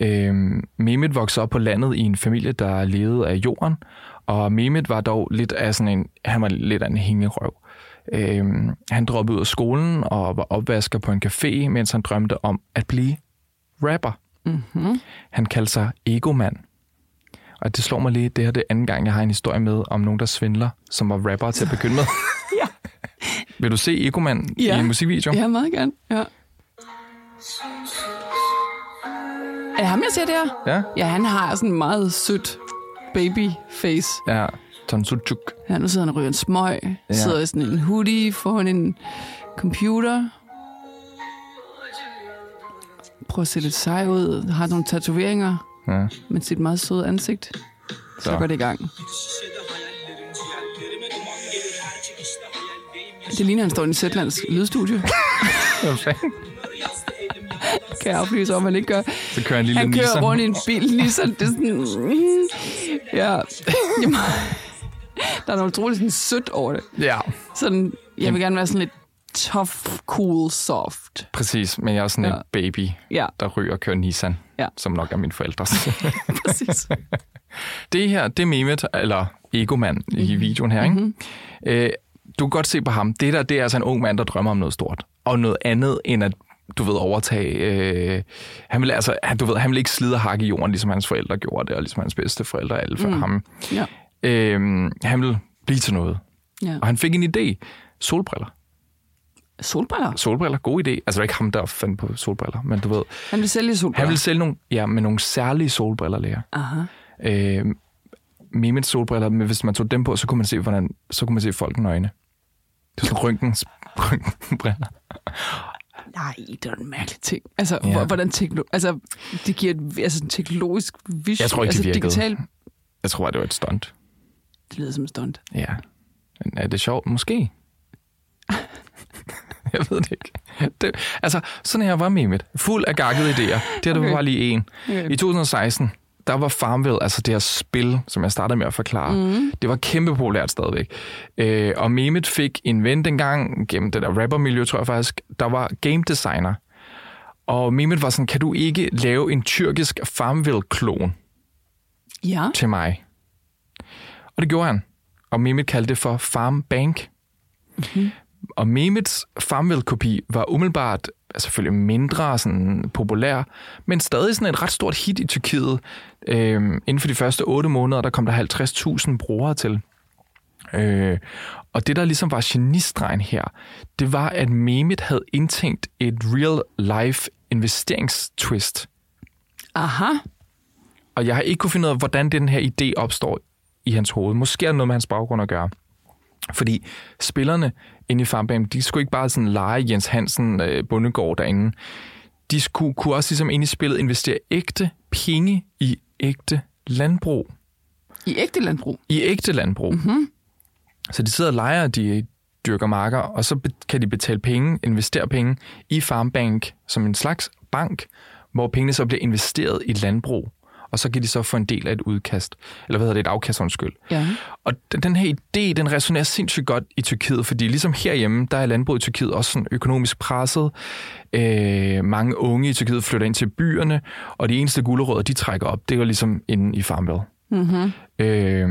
Øh, 0.00 0.34
Mehmet 0.78 1.14
voksede 1.14 1.42
op 1.42 1.50
på 1.50 1.58
landet 1.58 1.96
i 1.96 2.00
en 2.00 2.16
familie, 2.16 2.52
der 2.52 2.84
levede 2.84 3.28
af 3.28 3.34
jorden, 3.34 3.74
og 4.26 4.52
Mehmet 4.52 4.88
var 4.88 5.00
dog 5.00 5.28
lidt 5.30 5.52
af 5.52 5.74
sådan 5.74 5.98
en, 5.98 6.06
han 6.24 6.42
var 6.42 6.48
lidt 6.48 6.82
af 6.82 6.86
en 6.86 6.96
hængerøv. 6.96 7.54
Øh, 8.12 8.44
han 8.90 9.04
droppede 9.04 9.36
ud 9.36 9.40
af 9.40 9.46
skolen 9.46 10.04
og 10.06 10.36
var 10.36 10.46
opvasker 10.50 10.98
på 10.98 11.12
en 11.12 11.22
café, 11.26 11.68
mens 11.68 11.92
han 11.92 12.02
drømte 12.02 12.44
om 12.44 12.60
at 12.74 12.86
blive 12.86 13.16
rapper. 13.82 14.18
Mm-hmm. 14.46 15.00
Han 15.30 15.46
kaldte 15.46 15.72
sig 15.72 15.90
egomand. 16.06 16.56
Og 17.60 17.76
det 17.76 17.84
slår 17.84 17.98
mig 17.98 18.12
lige, 18.12 18.28
det 18.28 18.44
her 18.44 18.50
det 18.52 18.60
er 18.60 18.64
anden 18.70 18.86
gang, 18.86 19.06
jeg 19.06 19.14
har 19.14 19.22
en 19.22 19.30
historie 19.30 19.60
med 19.60 19.82
om 19.90 20.00
nogen, 20.00 20.18
der 20.18 20.26
svindler, 20.26 20.68
som 20.90 21.08
var 21.10 21.30
rapper 21.30 21.50
til 21.50 21.64
at 21.64 21.70
begynde 21.70 21.94
med. 21.94 22.04
Ja. 22.60 22.66
Vil 23.58 23.70
du 23.70 23.76
se 23.76 24.06
Egomand 24.06 24.60
Ja. 24.60 24.76
i 24.76 24.80
en 24.80 24.86
musikvideo? 24.86 25.32
Ja, 25.32 25.46
meget 25.46 25.72
gerne. 25.72 25.92
Ja. 26.10 26.24
Er 29.74 29.78
det 29.78 29.86
ham, 29.86 30.00
jeg 30.00 30.08
ser 30.12 30.24
der? 30.26 30.72
Ja. 30.72 30.82
Ja, 30.96 31.06
han 31.06 31.24
har 31.24 31.54
sådan 31.54 31.68
en 31.70 31.78
meget 31.78 32.12
sødt 32.12 32.58
babyface. 33.14 34.08
Ja, 34.28 34.46
Tonsuchuk. 34.88 35.38
Ja, 35.70 35.78
nu 35.78 35.88
sidder 35.88 36.06
han 36.06 36.08
og 36.08 36.16
ryger 36.16 36.28
en 36.28 36.34
smøg. 36.34 36.78
Ja. 36.82 37.14
Sidder 37.14 37.40
i 37.40 37.46
sådan 37.46 37.62
en 37.62 37.78
hoodie 37.78 38.32
foran 38.32 38.68
en 38.68 38.96
computer. 39.58 40.28
Prøver 43.34 43.42
at 43.42 43.48
se 43.48 43.60
lidt 43.60 43.74
sej 43.74 44.06
ud. 44.06 44.50
Har 44.50 44.66
nogle 44.66 44.84
tatoveringer 44.84 45.56
Ja. 45.88 46.06
med 46.28 46.40
sit 46.40 46.58
meget 46.58 46.80
søde 46.80 47.06
ansigt. 47.06 47.50
Så, 47.88 47.96
Så. 48.20 48.36
går 48.38 48.46
det 48.46 48.54
i 48.54 48.58
gang. 48.58 48.80
Det 53.38 53.46
ligner, 53.46 53.62
han 53.62 53.70
står 53.70 53.82
i 53.82 53.86
en 53.86 53.94
Zetlands 53.94 54.40
lydstudie. 54.48 55.02
Kan 58.02 58.12
jeg 58.12 58.20
oplyse 58.20 58.54
om, 58.54 58.64
han 58.64 58.74
ikke 58.76 58.86
gør. 58.86 59.02
Så 59.32 59.42
kører 59.44 59.60
en 59.60 59.66
lille 59.66 59.78
Han 59.78 59.92
kører 59.92 60.02
Nissan. 60.04 60.24
rundt 60.24 60.42
i 60.42 60.44
en 60.44 60.56
bil, 60.66 60.96
Nissan. 60.96 61.30
Det 61.30 61.42
er 61.42 61.46
sådan... 61.46 61.72
mm, 61.74 62.48
Ja. 63.12 63.40
Jamen, 64.02 64.14
der 65.46 65.52
er 65.52 65.56
noget 65.56 65.68
utroligt 65.68 65.98
sådan 65.98 66.10
sødt 66.10 66.48
over 66.50 66.72
det. 66.72 66.82
Ja, 66.98 67.18
Sådan, 67.56 67.92
jeg 68.18 68.32
vil 68.32 68.40
gerne 68.42 68.56
være 68.56 68.66
sådan 68.66 68.78
lidt 68.78 68.90
tough, 69.34 69.70
cool, 70.06 70.50
soft. 70.50 71.28
præcis. 71.32 71.78
Men 71.78 71.94
jeg 71.94 72.04
er 72.04 72.08
sådan 72.08 72.24
Ja. 72.30 72.36
en 72.36 72.42
baby, 72.52 72.88
Ja, 73.10 73.26
der 73.40 73.48
ryger 73.48 73.72
og 73.72 73.80
kører 73.80 73.96
Nissan. 73.96 74.36
Ja. 74.58 74.66
Som 74.76 74.92
nok 74.92 75.12
er 75.12 75.16
mine 75.16 75.32
forældres. 75.32 75.88
præcis. 76.46 76.88
det 77.92 78.08
her, 78.10 78.28
det 78.28 78.42
er 78.42 78.46
Mehmet, 78.46 78.84
eller 78.94 79.26
Egomand 79.52 79.96
Mhm. 79.96 80.18
i 80.20 80.34
videoen 80.36 80.72
her, 80.72 80.82
ikke? 80.84 81.12
Øh, 81.66 81.90
du 82.38 82.44
kan 82.44 82.50
godt 82.50 82.66
se 82.66 82.82
på 82.82 82.90
ham. 82.90 83.12
Det 83.14 83.32
der, 83.32 83.42
det 83.42 83.58
er 83.58 83.62
altså 83.62 83.76
en 83.76 83.82
ung 83.82 84.00
mand, 84.00 84.18
der 84.18 84.24
drømmer 84.24 84.50
om 84.50 84.56
noget 84.56 84.74
stort. 84.74 85.04
Og 85.24 85.38
noget 85.38 85.56
andet 85.64 86.00
end 86.04 86.24
at 86.24 86.34
du 86.76 86.82
ved, 86.82 86.94
overtage. 86.94 87.50
Øh, 87.54 88.22
han 88.68 88.82
vil 88.82 88.90
altså, 88.90 89.16
han, 89.22 89.36
du 89.36 89.44
ved, 89.44 89.56
han 89.56 89.70
vil 89.70 89.78
ikke 89.78 89.90
slide 89.90 90.14
og 90.14 90.20
hakke 90.20 90.44
i 90.44 90.48
jorden, 90.48 90.70
ligesom 90.70 90.90
hans 90.90 91.06
forældre 91.06 91.36
gjorde 91.36 91.66
det, 91.66 91.76
og 91.76 91.82
ligesom 91.82 92.00
hans 92.00 92.14
bedste 92.14 92.44
forældre 92.44 92.80
alle 92.80 92.98
før 92.98 93.08
Mm. 93.08 93.20
ham. 93.22 93.44
Ja. 93.72 93.84
Øh, 94.22 94.90
han 95.02 95.22
vil 95.22 95.38
blive 95.66 95.78
til 95.78 95.94
noget. 95.94 96.18
ja. 96.62 96.78
Og 96.82 96.86
han 96.86 96.96
fik 96.96 97.14
en 97.14 97.22
idé. 97.36 97.54
Solbriller. 98.00 98.46
Solbriller. 99.60 100.16
Solbriller, 100.16 100.58
god 100.58 100.80
idé. 100.86 100.90
Altså, 100.90 101.02
det 101.06 101.16
var 101.16 101.22
ikke 101.22 101.34
ham, 101.34 101.50
der 101.50 101.66
fandt 101.66 101.98
på 101.98 102.16
solbriller, 102.16 102.62
men 102.62 102.80
du 102.80 102.88
ved, 102.88 103.02
Han 103.30 103.40
vil 103.40 103.48
sælge 103.48 103.76
solbriller. 103.76 104.00
han 104.06 104.08
vil 104.10 104.18
sælge 104.18 104.38
nogle, 104.38 104.56
ja, 104.70 104.86
med 104.86 105.02
nogle 105.02 105.18
særlige 105.18 105.70
solbriller, 105.70 106.18
lærer. 106.18 106.40
Aha. 106.52 106.80
Øh, 107.22 107.64
Mehmets 108.52 108.88
solbriller, 108.88 109.28
men 109.28 109.46
hvis 109.46 109.64
man 109.64 109.74
tog 109.74 109.90
dem 109.90 110.04
på, 110.04 110.16
så 110.16 110.26
kunne 110.26 110.38
man 110.38 110.46
se, 110.46 110.58
hvordan, 110.58 110.88
så 111.10 111.26
kunne 111.26 111.34
man 111.34 111.40
se 111.40 111.52
folk 111.52 111.78
nøgne. 111.78 112.10
Det 112.96 113.02
er 113.02 113.06
sådan 113.06 113.22
rynkens, 113.24 113.64
rynkenbriller. 113.98 114.86
Nej, 116.16 116.34
det 116.48 116.66
er 116.66 116.74
en 116.74 116.90
mærkelig 116.90 117.20
ting. 117.20 117.42
Altså, 117.58 117.78
Ja. 117.84 118.04
hvordan 118.04 118.30
tekno... 118.30 118.62
Altså, 118.72 118.98
det 119.46 119.56
giver 119.56 119.74
et, 119.74 119.98
altså, 119.98 120.24
en 120.24 120.28
teknologisk 120.30 120.94
vision. 121.08 121.44
Jeg 121.44 121.50
tror 121.50 121.62
ikke, 121.62 121.68
altså, 121.68 121.82
det 121.82 121.86
virkede. 121.86 122.02
Digital... 122.10 122.36
Jeg 123.02 123.10
tror, 123.10 123.30
det 123.30 123.38
var 123.38 123.44
et 123.44 123.54
stunt. 123.54 123.94
Det 124.70 124.78
lyder 124.78 124.90
som 124.90 125.04
en 125.04 125.08
stunt. 125.08 125.40
Ja. 125.54 125.66
Men 126.44 126.52
er 126.58 126.66
det 126.66 126.80
sjovt? 126.80 127.06
Måske. 127.06 127.50
jeg 129.78 129.86
ved 129.90 130.00
det 130.00 130.12
ikke. 130.12 130.32
Det, 130.80 130.90
altså, 131.22 131.40
sådan 131.64 131.86
her 131.86 131.94
var 131.94 132.08
Mehmet. 132.08 132.44
Fuld 132.56 132.84
af 132.88 132.96
gakkede 132.96 133.30
idéer. 133.30 133.58
Det 133.84 133.84
her, 133.84 133.92
var 133.94 134.00
Okay. 134.00 134.12
bare 134.12 134.22
lige 134.24 134.50
en. 134.50 134.68
Okay. 134.88 135.10
I 135.10 135.16
2016, 135.16 135.90
der 136.26 136.34
var 136.34 136.48
Farmville, 136.48 137.02
altså 137.02 137.20
det 137.22 137.34
her 137.34 137.38
spil, 137.38 138.00
som 138.08 138.22
jeg 138.22 138.32
startede 138.32 138.56
med 138.56 138.66
at 138.66 138.74
forklare, 138.74 139.12
mm. 139.14 139.52
det 139.62 139.70
var 139.70 139.76
kæmpe 139.76 140.16
populært 140.16 140.50
stadigvæk. 140.50 140.90
Øh, 141.38 141.72
og 141.76 141.90
Mehmet 141.90 142.26
fik 142.26 142.60
en 142.64 142.84
ven 142.84 143.04
dengang, 143.04 143.68
gennem 143.68 143.90
det 143.90 144.02
der 144.02 144.08
rappermiljø, 144.20 144.64
tror 144.64 144.78
jeg 144.78 144.86
faktisk, 144.86 145.20
der 145.38 145.46
var 145.46 145.70
game 145.80 146.02
designer. 146.08 146.54
Og 147.46 147.74
Mehmet 147.74 148.02
var 148.02 148.10
sådan, 148.10 148.26
kan 148.26 148.40
du 148.40 148.52
ikke 148.54 148.88
lave 148.92 149.32
en 149.32 149.42
tyrkisk 149.42 150.00
Farmville-klon 150.04 151.14
Ja. 152.24 152.48
til 152.54 152.68
mig? 152.68 153.04
Og 154.36 154.40
det 154.42 154.48
gjorde 154.48 154.66
han. 154.66 154.82
Og 155.30 155.40
Mehmet 155.40 155.66
kaldte 155.66 155.88
det 155.88 155.98
for 155.98 156.16
Farm 156.16 156.62
Bank. 156.62 157.08
Mm-hmm. 157.76 158.10
Og 158.50 158.68
Mehmets 158.68 159.26
Farmville-kopi 159.40 160.20
var 160.28 160.50
umiddelbart 160.50 161.10
altså 161.34 161.46
selvfølgelig 161.46 161.78
mindre 161.78 162.38
sådan, 162.38 162.90
populær, 162.94 163.42
men 163.86 164.00
stadig 164.00 164.36
sådan 164.36 164.54
et 164.54 164.62
ret 164.62 164.70
stort 164.70 164.96
hit 164.96 165.18
i 165.18 165.26
Tyrkiet. 165.26 165.80
Øhm, 166.28 166.82
inden 166.86 167.00
for 167.00 167.08
de 167.08 167.14
første 167.14 167.42
otte 167.42 167.68
måneder, 167.68 168.02
der 168.02 168.10
kom 168.10 168.26
der 168.26 168.32
50.000 169.10 169.16
brugere 169.16 169.54
til. 169.54 169.80
Øh, 170.72 171.18
og 171.72 171.86
det, 171.86 171.96
der 171.96 172.04
ligesom 172.04 172.30
var 172.30 172.46
genistregen 172.52 173.20
her, 173.20 173.44
det 173.98 174.12
var, 174.12 174.28
at 174.28 174.48
Mehmet 174.48 175.00
havde 175.00 175.22
indtænkt 175.32 175.88
et 176.00 176.14
real-life 176.24 177.28
investeringstwist. 177.50 178.88
Aha. 179.74 180.12
Og 181.14 181.26
jeg 181.26 181.34
har 181.34 181.42
ikke 181.42 181.58
kunne 181.58 181.70
finde 181.70 181.88
ud 181.88 181.92
af, 181.92 181.98
hvordan 181.98 182.28
den 182.28 182.48
her 182.48 182.60
idé 182.60 182.92
opstår 182.96 183.38
i 183.84 183.90
hans 183.90 184.10
hoved. 184.10 184.34
Måske 184.34 184.66
er 184.66 184.70
det 184.70 184.76
noget 184.76 184.88
med 184.88 184.94
hans 184.94 185.06
baggrund 185.06 185.42
at 185.42 185.48
gøre. 185.48 185.68
Fordi 186.52 186.86
spillerne 187.20 187.72
inde 188.08 188.22
i 188.22 188.24
farmbanen, 188.24 188.66
de 188.66 188.82
skulle 188.82 189.02
ikke 189.02 189.10
bare 189.10 189.28
sådan 189.28 189.48
lege 189.48 189.84
Jens 189.88 190.06
Hansen 190.06 190.60
øh, 190.60 190.84
bundegård 190.88 191.36
derinde. 191.36 191.72
De 192.50 192.60
skulle, 192.60 192.94
kunne 192.94 193.14
også 193.14 193.32
ligesom 193.32 193.50
ind 193.50 193.62
i 193.62 193.66
spillet 193.66 193.98
investere 193.98 194.38
ægte 194.50 194.90
penge 195.10 195.64
i 195.80 195.96
ægte 196.20 196.60
landbrug. 196.86 197.50
I 198.26 198.34
ægte 198.38 198.60
landbrug? 198.60 199.00
I 199.08 199.22
ægte 199.22 199.52
landbrug. 199.52 199.94
Mm-hmm. 199.94 200.28
Så 201.12 201.22
de 201.22 201.30
sidder 201.30 201.50
og 201.50 201.54
leger, 201.54 201.86
de 201.86 202.26
dyrker 202.66 202.86
marker, 202.86 203.18
og 203.18 203.44
så 203.44 203.58
kan 203.88 204.00
de 204.00 204.06
betale 204.06 204.38
penge, 204.38 204.78
investere 204.82 205.28
penge 205.28 205.56
i 205.88 206.00
Farmbank 206.00 206.72
som 206.88 207.06
en 207.06 207.14
slags 207.14 207.50
bank, 207.72 208.06
hvor 208.52 208.68
pengene 208.68 208.92
så 208.92 209.06
bliver 209.06 209.22
investeret 209.22 209.82
i 209.86 209.92
landbrug 209.92 210.48
og 210.94 210.98
så 210.98 211.10
kan 211.10 211.22
de 211.22 211.28
så 211.28 211.42
få 211.42 211.56
en 211.56 211.64
del 211.64 211.88
af 211.88 211.92
et 211.92 212.00
udkast, 212.00 212.56
eller 212.88 212.98
hvad 212.98 213.06
hedder 213.06 213.14
det, 213.14 213.20
et 213.20 213.30
afkast, 213.30 213.60
undskyld. 213.60 213.92
Ja. 214.10 214.26
Og 214.64 214.72
den 215.02 215.16
her 215.16 215.34
idé, 215.34 215.72
den 215.72 215.92
resonerer 215.92 216.24
sindssygt 216.24 216.66
godt 216.66 216.84
i 216.96 217.02
Tyrkiet, 217.02 217.46
fordi 217.46 217.68
ligesom 217.68 217.92
herhjemme, 217.96 218.46
der 218.50 218.56
er 218.56 218.66
landbruget 218.66 219.00
i 219.00 219.04
Tyrkiet 219.04 219.32
også 219.32 219.52
sådan 219.52 219.66
økonomisk 219.70 220.18
presset. 220.18 220.70
Øh, 221.32 222.04
mange 222.04 222.38
unge 222.38 222.68
i 222.68 222.72
Tyrkiet 222.72 223.04
flytter 223.04 223.26
ind 223.26 223.34
til 223.34 223.46
byerne, 223.46 224.00
og 224.38 224.48
de 224.48 224.58
eneste 224.58 224.82
gulerødder, 224.82 225.22
de 225.22 225.32
trækker 225.32 225.66
op, 225.66 225.80
det 225.88 225.98
er 225.98 226.04
ligesom 226.04 226.42
inde 226.48 226.78
i 226.78 226.82
Farmville. 226.82 227.20
Mm-hmm. 227.50 227.92
Øh, 228.18 228.68